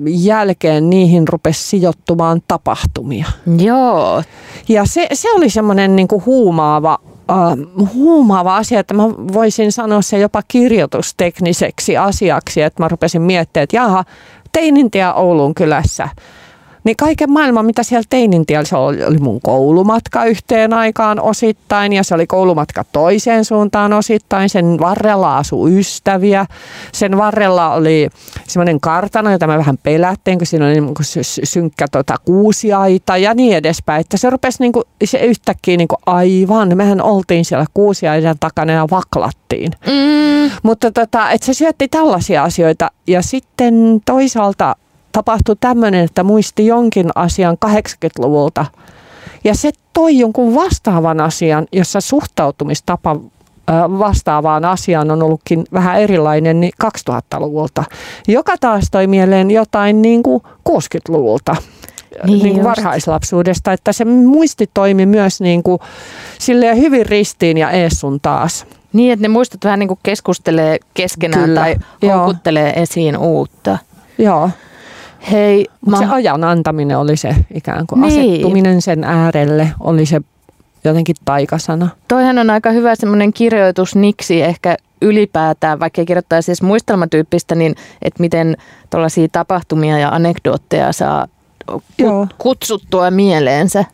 jälkeen 0.06 0.90
niihin 0.90 1.28
rupesi 1.28 1.68
sijoittumaan 1.68 2.42
tapahtumia. 2.48 3.26
Joo. 3.58 4.24
Ja 4.70 4.86
se, 4.86 5.08
se 5.14 5.32
oli 5.32 5.50
semmoinen 5.50 5.96
niin 5.96 6.08
huumaava 6.26 7.00
uh, 7.32 7.94
huumaava 7.94 8.56
asia, 8.56 8.80
että 8.80 8.94
mä 8.94 9.04
voisin 9.10 9.72
sanoa 9.72 10.02
se 10.02 10.20
jopa 10.20 10.42
kirjoitustekniseksi 10.48 11.98
asiaksi, 11.98 12.62
että 12.62 12.84
mä 12.84 12.88
rupesin 12.88 13.22
miettimään, 13.22 13.64
että 13.64 13.76
jaha, 13.76 14.04
Teinintia 14.52 15.14
Oulun 15.14 15.56
kylässä– 15.56 16.10
niin 16.86 16.98
kaiken 16.98 17.32
maailman, 17.32 17.66
mitä 17.66 17.84
siellä 17.84 18.04
Teinintiellä, 18.10 18.66
se 18.66 18.76
oli, 18.76 19.04
oli 19.04 19.18
mun 19.18 19.42
koulumatka 19.42 20.26
yhteen 20.26 20.74
aikaan 20.74 21.20
osittain 21.20 21.94
ja 21.94 22.04
se 22.04 22.16
oli 22.16 22.28
koulumatka 22.28 22.84
toiseen 22.92 23.46
suuntaan 23.46 23.94
osittain. 23.94 24.50
Sen 24.50 24.78
varrella 24.80 25.38
asui 25.38 25.80
ystäviä. 25.80 26.46
Sen 26.92 27.18
varrella 27.18 27.74
oli 27.74 28.10
semmoinen 28.48 28.80
kartano, 28.80 29.32
jota 29.32 29.48
mä 29.48 29.58
vähän 29.58 29.78
pelättiin, 29.84 30.38
kun 30.38 30.48
siinä 30.48 30.66
oli 30.66 30.82
niin 30.82 30.94
synkkä 31.44 31.88
tota, 31.92 32.16
kuusiaita 32.26 33.18
ja 33.18 33.34
niin 33.34 33.56
edespäin. 33.56 34.02
Että 34.02 34.18
se 34.18 34.30
rupesi 34.30 34.58
niin 34.60 34.72
kuin, 34.72 34.84
se 35.04 35.18
yhtäkkiä 35.18 35.78
niin 35.78 35.88
kuin 35.88 36.00
aivan, 36.06 36.78
mehän 36.78 37.02
oltiin 37.02 37.46
siellä 37.46 37.66
kuusiaidan 37.74 38.36
takana 38.40 38.74
ja 38.74 38.88
vaklattiin. 38.92 39.72
Mm. 39.88 40.52
Mutta 40.64 40.92
tota, 40.92 41.32
että 41.32 41.46
se 41.46 41.54
syötti 41.54 41.88
tällaisia 41.88 42.44
asioita 42.44 42.92
ja 43.08 43.22
sitten 43.22 44.02
toisaalta 44.06 44.76
tapahtui 45.16 45.56
tämmöinen, 45.60 46.04
että 46.04 46.24
muisti 46.24 46.66
jonkin 46.66 47.10
asian 47.16 47.58
80-luvulta. 47.66 48.66
Ja 49.44 49.56
se 49.56 49.72
toi 49.94 50.18
jonkun 50.18 50.56
vastaavan 50.56 51.22
asian, 51.22 51.68
jossa 51.72 52.02
suhtautumistapa 52.02 53.16
vastaavaan 54.00 54.66
asiaan 54.66 55.12
on 55.12 55.24
ollutkin 55.24 55.66
vähän 55.74 56.02
erilainen 56.02 56.62
niin 56.62 56.74
2000-luvulta, 56.84 57.84
joka 58.28 58.58
taas 58.60 58.84
toi 58.92 59.08
mieleen 59.08 59.52
jotain 59.52 60.02
niin 60.02 60.24
kuin 60.24 60.44
60-luvulta. 60.70 61.56
Niin, 62.26 62.44
niin 62.44 62.54
kuin 62.54 62.64
varhaislapsuudesta, 62.64 63.74
että 63.74 63.94
se 63.94 64.06
muisti 64.06 64.70
toimi 64.74 65.06
myös 65.06 65.42
niin 65.42 65.64
kuin, 65.64 65.80
hyvin 66.78 67.06
ristiin 67.06 67.58
ja 67.58 67.72
ees 67.72 68.00
sun 68.00 68.20
taas. 68.22 68.66
Niin, 68.94 69.14
että 69.14 69.22
ne 69.22 69.28
muistot 69.28 69.64
vähän 69.64 69.80
niin 69.80 69.88
kuin 69.88 70.00
keskustelee 70.04 70.78
keskenään 70.94 71.46
Kyllä, 71.46 71.62
tai 71.62 71.76
houkuttelee 72.08 72.82
esiin 72.82 73.18
uutta. 73.18 73.78
Joo. 74.18 74.50
Hei, 75.32 75.66
mä... 75.88 75.98
Se 75.98 76.06
ajan 76.06 76.44
antaminen 76.44 76.98
oli 76.98 77.18
se 77.18 77.36
ikään 77.54 77.88
kuin 77.88 78.02
niin. 78.02 78.32
asettuminen 78.32 78.82
sen 78.82 79.04
äärelle, 79.04 79.72
oli 79.80 80.06
se 80.06 80.22
jotenkin 80.84 81.16
taikasana. 81.26 81.90
Toihan 82.08 82.38
on 82.38 82.50
aika 82.50 82.72
hyvä 82.72 82.96
semmoinen 82.96 83.34
kirjoitusniksi 83.34 84.42
ehkä 84.42 84.78
ylipäätään, 85.02 85.80
vaikka 85.80 86.02
ei 86.02 86.06
kirjoittaisi 86.06 86.52
edes 86.52 86.62
muistelmatyyppistä, 86.62 87.56
niin 87.56 87.76
että 88.02 88.22
miten 88.22 88.58
tuollaisia 88.90 89.28
tapahtumia 89.32 90.00
ja 90.00 90.10
anekdootteja 90.10 90.94
saa 90.94 91.28
Joo. 92.00 92.28
kutsuttua 92.38 93.12
mieleensä. 93.12 93.86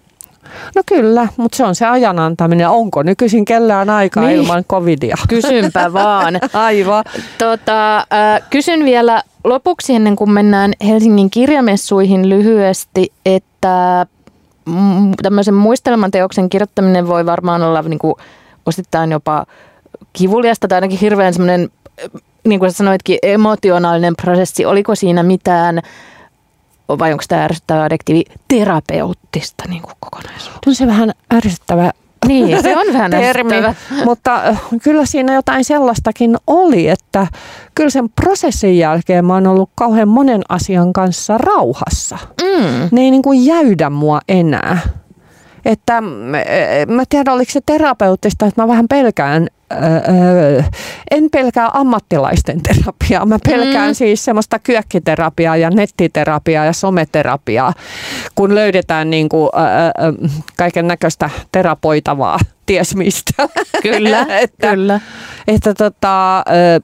No 0.76 0.82
kyllä, 0.86 1.28
mutta 1.38 1.56
se 1.56 1.64
on 1.64 1.76
se 1.76 1.86
ajan 1.86 2.20
antaminen. 2.20 2.70
Onko 2.70 3.04
nykyisin 3.04 3.46
kellään 3.46 3.90
aikaa 3.90 4.24
niin. 4.24 4.42
ilman 4.42 4.66
covidia? 4.66 5.16
Kysynpä 5.30 5.94
vaan. 5.94 6.40
Aivan. 6.54 7.04
Tota, 7.38 7.98
äh, 7.98 8.42
kysyn 8.50 8.86
vielä 8.86 9.24
lopuksi 9.44 9.96
ennen 9.96 10.16
kuin 10.16 10.32
mennään 10.32 10.74
Helsingin 10.88 11.30
kirjamessuihin 11.30 12.30
lyhyesti, 12.30 13.12
että 13.26 14.06
tämmöisen 15.22 15.54
muistelmateoksen 15.54 16.50
kirjoittaminen 16.50 17.08
voi 17.08 17.26
varmaan 17.26 17.62
olla 17.62 17.82
niin 17.82 18.00
kuin 18.00 18.16
osittain 18.66 19.12
jopa 19.12 19.46
kivuliasta 20.14 20.68
tai 20.68 20.78
ainakin 20.78 21.00
hirveän 21.00 21.34
semmoinen, 21.34 21.70
niin 22.44 22.60
kuin 22.60 22.72
sä 22.72 22.78
sanoitkin, 22.78 23.20
emotionaalinen 23.24 24.16
prosessi. 24.16 24.66
Oliko 24.66 24.96
siinä 24.96 25.24
mitään 25.24 25.82
vai 27.00 27.12
onko 27.12 27.24
tämä 27.28 27.44
ärsyttävä 27.44 27.84
adjektiivi 27.84 28.24
terapeuttista 28.48 29.64
niin 29.68 29.82
kuin 29.82 29.94
kokonaisuutta? 30.00 30.60
On 30.68 30.76
se 30.76 30.88
vähän 30.88 31.12
ärsyttävä 31.34 31.92
niin, 32.28 32.62
se 32.62 32.78
on 32.78 32.94
vähän 32.94 33.12
termi, 33.12 33.56
mutta 34.06 34.42
kyllä 34.84 35.06
siinä 35.06 35.34
jotain 35.34 35.66
sellaistakin 35.66 36.38
oli, 36.48 36.88
että 36.88 37.28
kyllä 37.76 37.90
sen 37.90 38.10
prosessin 38.10 38.78
jälkeen 38.78 39.26
mä 39.26 39.34
oon 39.34 39.48
ollut 39.48 39.70
kauhean 39.76 40.08
monen 40.08 40.42
asian 40.50 40.94
kanssa 40.94 41.38
rauhassa. 41.38 42.18
Mm. 42.42 42.90
Ne 42.92 43.02
ei 43.02 43.12
niin 43.12 43.22
kuin 43.22 43.46
jäydä 43.46 43.90
mua 43.90 44.20
enää. 44.28 44.80
Että 45.66 46.02
mä 46.88 47.04
tiedän, 47.10 47.34
oliko 47.34 47.52
se 47.52 47.60
terapeuttista, 47.66 48.46
että 48.46 48.62
mä 48.62 48.68
vähän 48.68 48.88
pelkään 48.88 49.48
öö, 49.72 50.64
en 51.12 51.30
pelkää 51.32 51.70
ammattilaisten 51.74 52.62
terapiaa. 52.62 53.26
Mä 53.26 53.38
pelkään 53.48 53.90
mm. 53.90 53.96
siis 53.96 54.26
semmoista 54.26 54.60
kyökkiterapiaa 54.60 55.58
ja 55.58 55.70
nettiterapiaa 55.70 56.66
ja 56.66 56.74
someterapiaa, 56.74 57.74
kun 58.36 58.56
löydetään 58.56 59.10
niin 59.10 59.30
kuin, 59.30 59.50
öö, 59.56 60.14
kaiken 60.58 60.88
näköistä 60.88 61.30
terapoitavaa 61.52 62.40
ties 62.66 62.96
mistä. 62.96 63.50
Kyllä, 63.82 64.26
että, 64.42 64.70
kyllä. 64.70 65.00
Että 65.48 65.74
tota, 65.74 66.38
öö, 66.38 66.80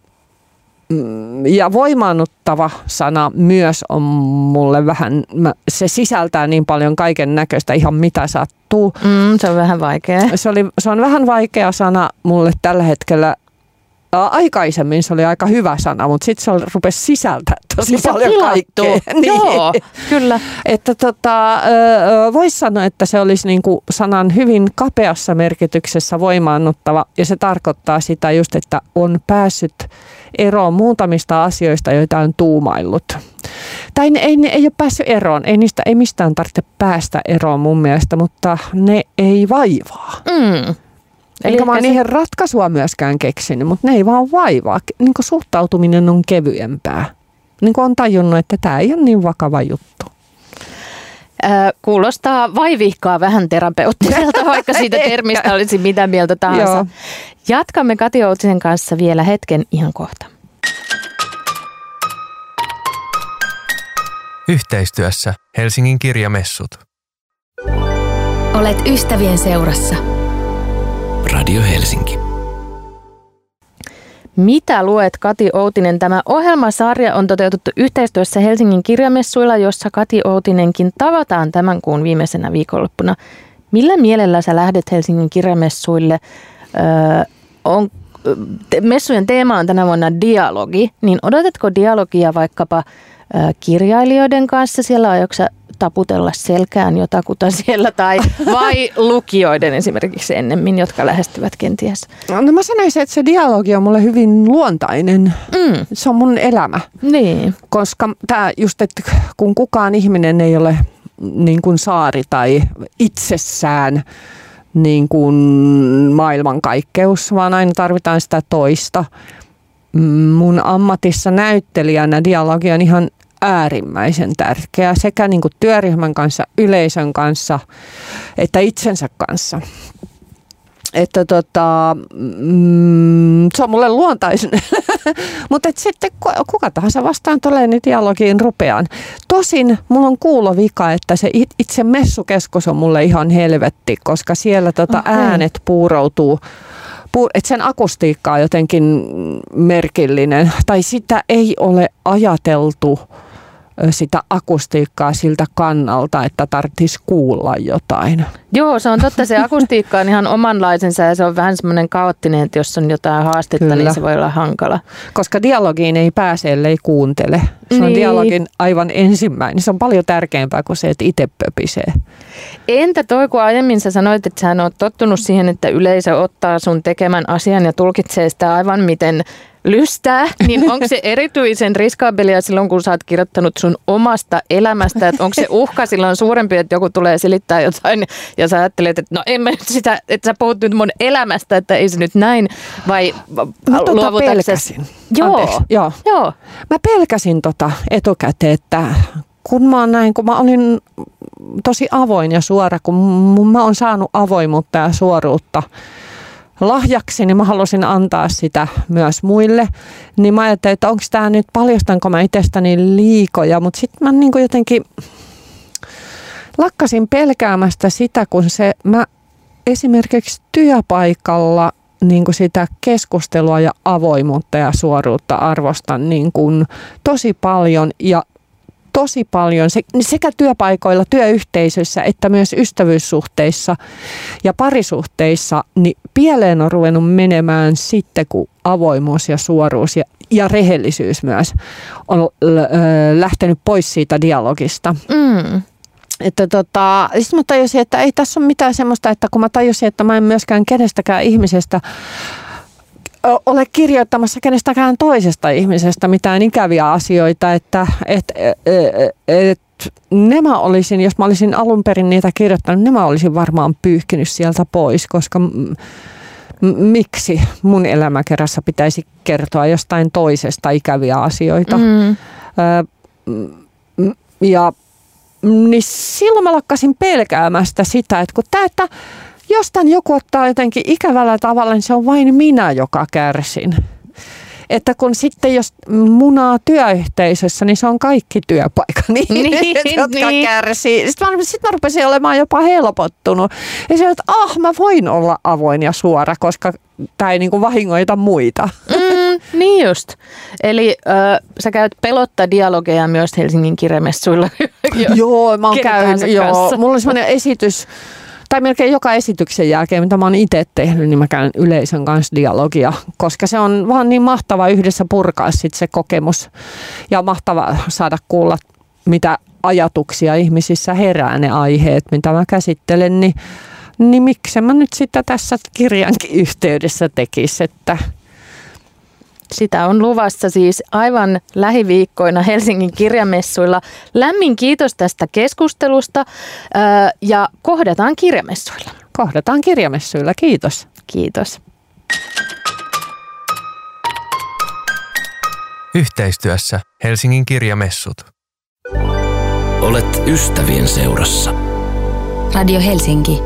ja 1.45 1.71
voimaannuttava 1.71 2.69
sana 2.85 3.31
myös 3.35 3.85
on 3.89 4.01
mulle 4.01 4.85
vähän, 4.85 5.23
se 5.69 5.87
sisältää 5.87 6.47
niin 6.47 6.65
paljon 6.65 6.95
kaiken 6.95 7.35
näköistä 7.35 7.73
ihan 7.73 7.93
mitä 7.93 8.27
sattuu. 8.27 8.93
Mm, 9.03 9.39
se 9.39 9.49
on 9.49 9.55
vähän 9.55 9.79
vaikea. 9.79 10.21
Se, 10.35 10.49
oli, 10.49 10.65
se 10.79 10.89
on 10.89 11.01
vähän 11.01 11.25
vaikea 11.25 11.71
sana 11.71 12.09
mulle 12.23 12.51
tällä 12.61 12.83
hetkellä 12.83 13.35
aikaisemmin 14.11 15.03
se 15.03 15.13
oli 15.13 15.25
aika 15.25 15.45
hyvä 15.45 15.77
sana, 15.79 16.07
mutta 16.07 16.25
sitten 16.25 16.59
se 16.59 16.65
rupesi 16.73 16.99
sisältää 16.99 17.55
tosi 17.75 17.91
niin 17.91 18.01
paljon 18.03 18.39
kaikkea. 18.39 18.99
niin. 19.13 19.25
Joo, 19.25 19.73
kyllä. 20.09 20.39
Että 20.65 20.95
tota, 20.95 21.61
voisi 22.33 22.59
sanoa, 22.59 22.85
että 22.85 23.05
se 23.05 23.19
olisi 23.19 23.47
niinku 23.47 23.83
sanan 23.91 24.35
hyvin 24.35 24.67
kapeassa 24.75 25.35
merkityksessä 25.35 26.19
voimaannuttava 26.19 27.05
ja 27.17 27.25
se 27.25 27.35
tarkoittaa 27.35 27.99
sitä 27.99 28.31
just, 28.31 28.55
että 28.55 28.81
on 28.95 29.19
päässyt 29.27 29.73
eroon 30.37 30.73
muutamista 30.73 31.43
asioista, 31.43 31.91
joita 31.91 32.19
on 32.19 32.33
tuumaillut. 32.37 33.17
Tai 33.93 34.09
ne 34.09 34.19
ei, 34.19 34.37
ne 34.37 34.47
ei 34.47 34.63
ole 34.63 34.71
päässyt 34.77 35.09
eroon, 35.09 35.45
ei 35.45 35.57
niistä 35.57 35.81
ei 35.85 35.95
mistään 35.95 36.35
tarvitse 36.35 36.63
päästä 36.77 37.21
eroon 37.27 37.59
mun 37.59 37.77
mielestä, 37.77 38.15
mutta 38.15 38.57
ne 38.73 39.01
ei 39.17 39.49
vaivaa. 39.49 40.21
Mm. 40.25 40.75
Eli 41.43 41.57
mä 41.65 41.81
niihin 41.81 41.97
se... 41.97 42.03
ratkaisua 42.03 42.69
myöskään 42.69 43.19
keksinyt, 43.19 43.67
mutta 43.67 43.87
ne 43.87 43.95
ei 43.95 44.05
vaan 44.05 44.31
vaivaa. 44.31 44.79
Niin 44.99 45.11
suhtautuminen 45.19 46.09
on 46.09 46.21
kevyempää. 46.27 47.05
niin 47.61 47.73
kuin 47.73 47.85
on 47.85 47.95
tajunnut, 47.95 48.39
että 48.39 48.57
tämä 48.61 48.79
ei 48.79 48.93
ole 48.93 49.01
niin 49.01 49.23
vakava 49.23 49.61
juttu. 49.61 50.05
Ää, 51.43 51.71
kuulostaa 51.81 52.55
vaivihkaa 52.55 53.19
vähän 53.19 53.49
terapeuttiselta, 53.49 54.45
vaikka 54.53 54.73
siitä 54.73 54.97
termistä 54.97 55.53
olisi 55.53 55.77
mitä 55.77 56.07
mieltä 56.07 56.35
tahansa. 56.35 56.73
Joo. 56.73 56.85
Jatkamme 57.47 57.95
Kati 57.95 58.23
Outisen 58.23 58.59
kanssa 58.59 58.97
vielä 58.97 59.23
hetken 59.23 59.63
ihan 59.71 59.93
kohta. 59.93 60.25
Yhteistyössä 64.47 65.33
Helsingin 65.57 65.99
kirjamessut. 65.99 66.67
Olet 68.53 68.87
ystävien 68.87 69.37
seurassa. 69.37 69.95
Radio 71.33 71.61
Helsinki. 71.61 72.19
Mitä 74.35 74.83
luet 74.83 75.17
Kati 75.17 75.49
Outinen? 75.53 75.99
Tämä 75.99 76.21
ohjelmasarja 76.25 77.15
on 77.15 77.27
toteutettu 77.27 77.71
yhteistyössä 77.77 78.39
Helsingin 78.39 78.83
kirjamessuilla, 78.83 79.57
jossa 79.57 79.89
Kati 79.93 80.21
Outinenkin 80.25 80.91
tavataan 80.97 81.51
tämän 81.51 81.81
kuun 81.81 82.03
viimeisenä 82.03 82.51
viikonloppuna. 82.51 83.15
Millä 83.71 83.97
mielellä 83.97 84.41
sä 84.41 84.55
lähdet 84.55 84.91
Helsingin 84.91 85.29
kirjamessuille? 85.29 86.19
Öö, 86.75 87.23
on, 87.65 87.89
te- 88.69 88.81
messujen 88.81 89.25
teema 89.25 89.57
on 89.57 89.65
tänä 89.67 89.85
vuonna 89.85 90.21
dialogi, 90.21 90.91
niin 91.01 91.19
odotatko 91.21 91.75
dialogia 91.75 92.33
vaikkapa 92.33 92.77
ö, 93.35 93.37
kirjailijoiden 93.59 94.47
kanssa? 94.47 94.83
Siellä 94.83 95.09
aiotko 95.09 95.43
taputella 95.79 96.31
selkään 96.35 96.97
jotakuta 96.97 97.51
siellä 97.65 97.91
tai 97.91 98.19
vai 98.45 98.89
lukijoiden 98.95 99.73
esimerkiksi 99.73 100.35
ennemmin, 100.35 100.79
jotka 100.79 101.05
lähestyvät 101.05 101.53
kenties? 101.57 102.07
No 102.29 102.51
mä 102.51 102.63
sanoisin, 102.63 103.01
että 103.01 103.13
se 103.15 103.25
dialogi 103.25 103.75
on 103.75 103.83
mulle 103.83 104.03
hyvin 104.03 104.45
luontainen. 104.51 105.33
Mm, 105.55 105.85
Se 105.93 106.09
on 106.09 106.15
mun 106.15 106.37
elämä. 106.37 106.79
niin. 107.01 107.55
Koska 107.69 108.09
tämä 108.27 108.51
just, 108.57 108.81
että 108.81 109.01
kun 109.37 109.55
kukaan 109.55 109.95
ihminen 109.95 110.41
ei 110.41 110.57
ole 110.57 110.77
niin 111.21 111.61
kuin 111.61 111.77
saari 111.77 112.21
tai 112.29 112.61
itsessään 112.99 114.03
niin 114.73 115.07
kuin 115.07 115.35
maailmankaikkeus, 116.13 117.33
vaan 117.33 117.53
aina 117.53 117.71
tarvitaan 117.75 118.21
sitä 118.21 118.41
toista. 118.49 119.05
Mm, 119.93 120.01
Mun 120.31 120.59
ammatissa 120.65 121.31
näyttelijänä 121.31 122.23
dialogi 122.23 122.71
on 122.71 122.81
ihan 122.81 123.09
äärimmäisen 123.41 124.31
tärkeä 124.37 124.93
sekä 124.95 125.27
niin 125.27 125.41
kuin 125.41 125.51
työryhmän 125.59 126.13
kanssa, 126.13 126.43
yleisön 126.57 127.13
kanssa 127.13 127.59
että 128.37 128.59
itsensä 128.59 129.09
kanssa. 129.17 129.61
Että 130.93 131.25
tota, 131.25 131.97
mm, 132.13 133.49
se 133.57 133.63
on 133.63 133.69
mulle 133.69 133.89
luontaisen. 133.89 134.51
Mutta 135.49 135.69
sitten 135.75 136.11
ku- 136.19 136.43
kuka 136.49 136.71
tahansa 136.71 137.03
vastaan 137.03 137.41
tulee, 137.41 137.67
niin 137.67 137.81
dialogiin 137.85 138.39
rupean. 138.39 138.85
Tosin 139.27 139.77
mulla 139.89 140.07
on 140.07 140.17
kuulovika, 140.19 140.91
että 140.91 141.15
se 141.15 141.29
it- 141.33 141.53
itse 141.59 141.83
messukeskus 141.83 142.67
on 142.67 142.75
mulle 142.75 143.03
ihan 143.03 143.29
helvetti, 143.29 143.95
koska 144.03 144.35
siellä 144.35 144.71
tota 144.71 144.99
Okei. 144.99 145.13
äänet 145.13 145.61
puuroutuu. 145.65 146.39
Puu, 147.11 147.29
että 147.33 147.47
sen 147.47 147.61
akustiikka 147.61 148.33
on 148.33 148.41
jotenkin 148.41 149.03
merkillinen. 149.53 150.51
Tai 150.65 150.83
sitä 150.83 151.23
ei 151.29 151.55
ole 151.59 151.89
ajateltu 152.05 152.99
sitä 153.89 154.23
akustiikkaa 154.29 155.13
siltä 155.13 155.45
kannalta, 155.55 156.23
että 156.23 156.47
tarvitsisi 156.49 156.99
kuulla 157.05 157.55
jotain. 157.59 158.25
Joo, 158.53 158.79
se 158.79 158.89
on 158.89 158.99
totta. 159.01 159.25
Se 159.25 159.37
akustiikka 159.45 159.99
on 159.99 160.09
ihan 160.09 160.27
omanlaisensa 160.27 161.03
ja 161.03 161.15
se 161.15 161.25
on 161.25 161.35
vähän 161.35 161.57
semmoinen 161.57 161.89
kaoottinen, 161.89 162.45
että 162.45 162.59
jos 162.59 162.77
on 162.77 162.89
jotain 162.89 163.25
haastetta, 163.25 163.65
Kyllä. 163.65 163.75
niin 163.75 163.93
se 163.93 164.01
voi 164.01 164.13
olla 164.15 164.29
hankala. 164.29 164.79
Koska 165.13 165.41
dialogiin 165.41 165.97
ei 165.97 166.11
pääse, 166.11 166.53
ellei 166.53 166.77
kuuntele. 166.83 167.41
Se 167.71 167.75
on 167.75 167.81
Niin. 167.81 167.95
dialogin 167.95 168.47
aivan 168.59 168.91
ensimmäinen. 168.93 169.61
Se 169.61 169.71
on 169.71 169.79
paljon 169.79 170.03
tärkeämpää 170.05 170.63
kuin 170.63 170.77
se, 170.77 170.89
että 170.89 171.05
itse 171.05 171.27
pöpisee. 171.27 171.93
Entä 172.67 173.03
toi, 173.03 173.27
kun 173.27 173.41
aiemmin 173.41 173.79
sä 173.81 173.91
sanoit, 173.91 174.27
että 174.27 174.41
sä 174.41 174.63
oot 174.63 174.73
tottunut 174.77 175.19
siihen, 175.19 175.49
että 175.49 175.69
yleisö 175.69 176.17
ottaa 176.17 176.59
sun 176.59 176.83
tekemän 176.83 177.29
asian 177.29 177.65
ja 177.65 177.73
tulkitsee 177.73 178.29
sitä 178.29 178.53
aivan 178.53 178.79
miten 178.79 179.21
lystää, 179.67 180.27
niin 180.47 180.71
onko 180.71 180.87
se 180.87 180.99
erityisen 181.03 181.75
riskaabelia 181.75 182.41
silloin, 182.41 182.69
kun 182.69 182.83
sä 182.83 182.91
oot 182.91 183.03
kirjoittanut 183.03 183.53
sun 183.59 183.75
omasta 183.87 184.41
elämästä, 184.49 185.07
että 185.07 185.23
onko 185.23 185.33
se 185.33 185.47
uhka 185.49 185.85
silloin 185.85 186.15
suurempi, 186.15 186.57
että 186.57 186.75
joku 186.75 186.89
tulee 186.89 187.17
selittää 187.17 187.61
jotain 187.61 188.03
ja 188.37 188.47
sä 188.47 188.57
ajattelet, 188.57 188.99
että 188.99 189.15
no 189.15 189.23
en 189.25 189.41
mä 189.41 189.49
nyt 189.49 189.61
sitä, 189.61 190.01
että 190.09 190.29
sä 190.29 190.35
puhut 190.39 190.61
nyt 190.61 190.73
mun 190.73 190.89
elämästä, 190.99 191.57
että 191.57 191.75
ei 191.75 191.89
se 191.89 191.99
nyt 191.99 192.15
näin, 192.15 192.47
vai 192.87 193.13
Mä 193.69 193.79
tota 193.85 194.11
pelkäsin. 194.11 194.87
Joo, 195.17 195.29
Anteeksi, 195.29 195.63
joo. 195.69 195.91
joo. 196.05 196.33
Mä 196.69 196.77
pelkäsin 196.81 197.41
tota 197.41 197.71
etukäteen, 197.91 198.53
että 198.53 198.83
kun 199.43 199.63
mä 199.63 199.79
oon 199.79 199.91
näin, 199.91 200.13
kun 200.13 200.25
mä 200.25 200.39
olin 200.39 200.81
tosi 201.63 201.87
avoin 201.91 202.31
ja 202.31 202.41
suora, 202.41 202.79
kun 202.83 202.95
mä 203.51 203.63
oon 203.63 203.75
saanut 203.75 204.09
avoimuutta 204.13 204.77
ja 204.77 204.93
suoruutta 204.93 205.63
lahjaksi, 206.59 207.25
niin 207.25 207.37
mä 207.37 207.43
halusin 207.43 207.83
antaa 207.83 208.29
sitä 208.29 208.67
myös 208.87 209.23
muille. 209.23 209.67
Niin 210.17 210.33
mä 210.33 210.41
ajattelin, 210.41 210.73
että 210.73 210.89
onko 210.89 211.03
tämä 211.11 211.29
nyt, 211.29 211.45
paljastanko 211.53 212.09
mä 212.09 212.21
itsestäni 212.21 212.95
liikoja, 212.95 213.59
mutta 213.59 213.79
sitten 213.79 214.07
mä 214.07 214.11
niin 214.11 214.31
jotenkin 214.41 214.83
lakkasin 216.57 217.07
pelkäämästä 217.07 217.89
sitä, 217.89 218.25
kun 218.29 218.49
se, 218.49 218.73
mä 218.83 219.05
esimerkiksi 219.67 220.41
työpaikalla 220.51 221.71
niin 222.01 222.25
kuin 222.25 222.35
sitä 222.35 222.67
keskustelua 222.81 223.59
ja 223.59 223.71
avoimuutta 223.85 224.57
ja 224.57 224.71
suoruutta 224.75 225.35
arvostan 225.35 226.09
niin 226.09 226.31
kuin 226.31 226.65
tosi 227.03 227.33
paljon 227.33 227.91
ja 227.99 228.23
tosi 228.97 229.23
paljon 229.31 229.69
se- 229.69 229.81
sekä 230.01 230.29
työpaikoilla, 230.37 231.03
työyhteisöissä 231.09 232.03
että 232.03 232.29
myös 232.29 232.53
ystävyyssuhteissa 232.53 233.75
ja 234.43 234.53
parisuhteissa, 234.53 235.63
niin 235.75 235.97
pieleen 236.13 236.61
on 236.61 236.71
ruvennut 236.71 237.13
menemään 237.13 237.75
sitten, 237.75 238.25
kun 238.29 238.47
avoimuus 238.63 239.29
ja 239.29 239.37
suoruus 239.37 239.97
ja, 239.97 240.03
ja 240.31 240.47
rehellisyys 240.47 241.23
myös 241.23 241.53
on 242.07 242.29
lähtenyt 243.19 243.59
pois 243.65 243.93
siitä 243.93 244.21
dialogista. 244.21 244.95
Mm. 245.09 245.61
Että 246.19 246.47
tota, 246.47 247.09
sitten 247.19 247.39
mä 247.39 247.43
tajusin, 247.47 247.81
että 247.81 248.01
ei 248.01 248.11
tässä 248.11 248.39
ole 248.39 248.47
mitään 248.47 248.73
semmoista, 248.73 249.09
että 249.09 249.27
kun 249.31 249.41
mä 249.41 249.49
tajusin, 249.49 249.87
että 249.87 250.03
mä 250.03 250.17
en 250.17 250.23
myöskään 250.23 250.65
kenestäkään 250.65 251.23
ihmisestä 251.23 251.81
ole 253.45 253.65
kirjoittamassa 253.65 254.39
kenestäkään 254.43 254.95
toisesta 254.99 255.49
ihmisestä 255.49 256.07
mitään 256.07 256.41
ikäviä 256.41 256.91
asioita, 256.91 257.53
että 257.53 257.87
et, 258.05 258.25
et, 258.65 259.15
et, 259.27 259.59
ne 260.09 260.41
mä 260.41 260.59
olisin, 260.59 261.01
jos 261.01 261.17
mä 261.17 261.25
olisin 261.25 261.53
alun 261.55 261.83
perin 261.83 262.09
niitä 262.09 262.29
kirjoittanut, 262.35 262.83
ne 262.83 262.91
mä 262.91 263.05
olisin 263.05 263.33
varmaan 263.33 263.75
pyyhkinyt 263.81 264.29
sieltä 264.29 264.65
pois, 264.71 265.07
koska 265.07 265.39
m- 265.39 265.75
miksi 266.77 267.41
mun 267.61 267.85
elämäkerrassa 267.85 268.61
pitäisi 268.61 269.05
kertoa 269.23 269.65
jostain 269.65 270.11
toisesta 270.11 270.69
ikäviä 270.69 271.17
asioita. 271.17 271.77
Mm. 271.77 272.09
Ö, 272.09 272.15
ja 274.41 274.73
niin 275.41 275.83
silloin 275.83 276.43
mä 276.43 276.51
lakkasin 276.51 276.95
pelkäämästä 276.99 277.83
sitä, 277.83 278.21
että 278.21 278.33
kun 278.33 278.43
tää, 278.51 278.65
että 278.65 278.87
jos 279.49 279.71
tän 279.71 279.87
joku 279.87 280.13
ottaa 280.13 280.47
jotenkin 280.47 280.83
ikävällä 280.85 281.37
tavalla, 281.37 281.73
niin 281.73 281.81
se 281.81 281.93
on 281.93 282.05
vain 282.05 282.35
minä, 282.35 282.71
joka 282.71 283.05
kärsin. 283.11 283.75
Että 284.69 284.95
kun 284.95 285.15
sitten 285.15 285.55
jos 285.55 285.73
munaa 286.09 286.57
työyhteisössä, 286.65 287.65
niin 287.65 287.77
se 287.77 287.87
on 287.87 287.99
kaikki 287.99 288.41
työpaikan 288.47 289.17
ihmiset, 289.17 289.61
Niin, 289.61 289.95
jotka 289.95 290.29
niin. 290.29 290.47
kärsii. 290.47 291.07
Sitten 291.07 291.27
mä, 291.37 291.43
sit 291.43 291.61
mä 291.63 291.69
rupesin 291.71 292.07
olemaan 292.07 292.37
jopa 292.37 292.61
helpottunut. 292.61 293.51
Ja 293.89 293.97
se, 293.97 294.09
että 294.09 294.23
ah, 294.27 294.57
mä 294.57 294.71
voin 294.79 295.07
olla 295.07 295.37
avoin 295.43 295.83
ja 295.83 295.91
suora, 295.91 296.33
koska 296.39 296.73
tämä 297.17 297.31
ei 297.31 297.39
niinku 297.39 297.61
vahingoita 297.61 298.15
muita. 298.15 298.69
Mm, 299.27 299.59
niin 299.59 299.87
just. 299.87 300.13
Eli 300.63 300.97
ö, 301.07 301.11
sä 301.59 301.71
käyt 301.71 301.95
pelotta 302.01 302.51
dialogeja 302.51 303.07
myös 303.07 303.37
Helsingin 303.37 303.75
kirjamessuilla. 303.75 304.49
Joo, 305.15 305.57
mä 305.57 305.67
oon 305.67 305.79
käynyt, 305.79 306.31
joo. 306.31 306.71
Mulla 306.77 306.93
on 306.93 307.01
semmoinen 307.01 307.25
esitys, 307.25 307.87
tai 308.49 308.61
melkein 308.61 308.91
joka 308.91 309.13
esityksen 309.13 309.69
jälkeen, 309.69 310.03
mitä 310.03 310.17
mä 310.17 310.25
oon 310.25 310.35
itse 310.35 310.63
tehnyt, 310.75 311.09
niin 311.09 311.19
mä 311.19 311.27
käyn 311.27 311.51
yleisön 311.55 312.05
kanssa 312.05 312.35
dialogia, 312.35 312.93
koska 313.17 313.47
se 313.47 313.59
on 313.59 313.87
vaan 313.87 314.09
niin 314.09 314.21
mahtava 314.21 314.67
yhdessä 314.67 315.05
purkaa 315.09 315.51
sit 315.51 315.73
se 315.73 315.87
kokemus. 315.87 316.49
Ja 317.11 317.21
mahtava 317.21 317.75
saada 317.87 318.17
kuulla, 318.27 318.57
mitä 319.05 319.37
ajatuksia 319.63 320.35
ihmisissä 320.35 320.93
herää 320.93 321.37
ne 321.37 321.49
aiheet, 321.49 322.03
mitä 322.11 322.31
mä 322.31 322.43
käsittelen, 322.47 323.19
niin, 323.19 323.33
niin 323.97 324.23
miksi 324.23 324.61
mä 324.61 324.73
nyt 324.73 324.93
sitä 324.95 325.23
tässä 325.25 325.57
kirjankin 325.77 326.31
yhteydessä 326.31 327.09
tekisi, 327.09 327.63
että 327.63 327.97
Sitä 329.51 329.87
on 329.87 330.01
luvassa 330.01 330.49
siis 330.49 330.83
aivan 330.91 331.39
lähiviikkoina 331.55 332.41
Helsingin 332.41 332.91
kirjamessuilla. 332.91 333.81
Lämmin 334.13 334.55
kiitos 334.55 334.93
tästä 334.95 335.27
keskustelusta 335.31 336.25
ja 337.21 337.49
kohdataan 337.61 338.15
kirjamessuilla. 338.15 338.91
kohdataan 339.17 339.61
kirjamessuilla. 339.61 340.33
Kiitos. 340.33 340.87
Kiitos. 341.07 341.61
Yhteistyössä 345.95 346.79
Helsingin 347.03 347.45
kirjamessut. 347.45 348.17
Olet 349.81 350.21
ystävien 350.27 350.87
seurassa. 350.87 351.53
Radio 352.53 352.79
Helsinki 352.81 353.39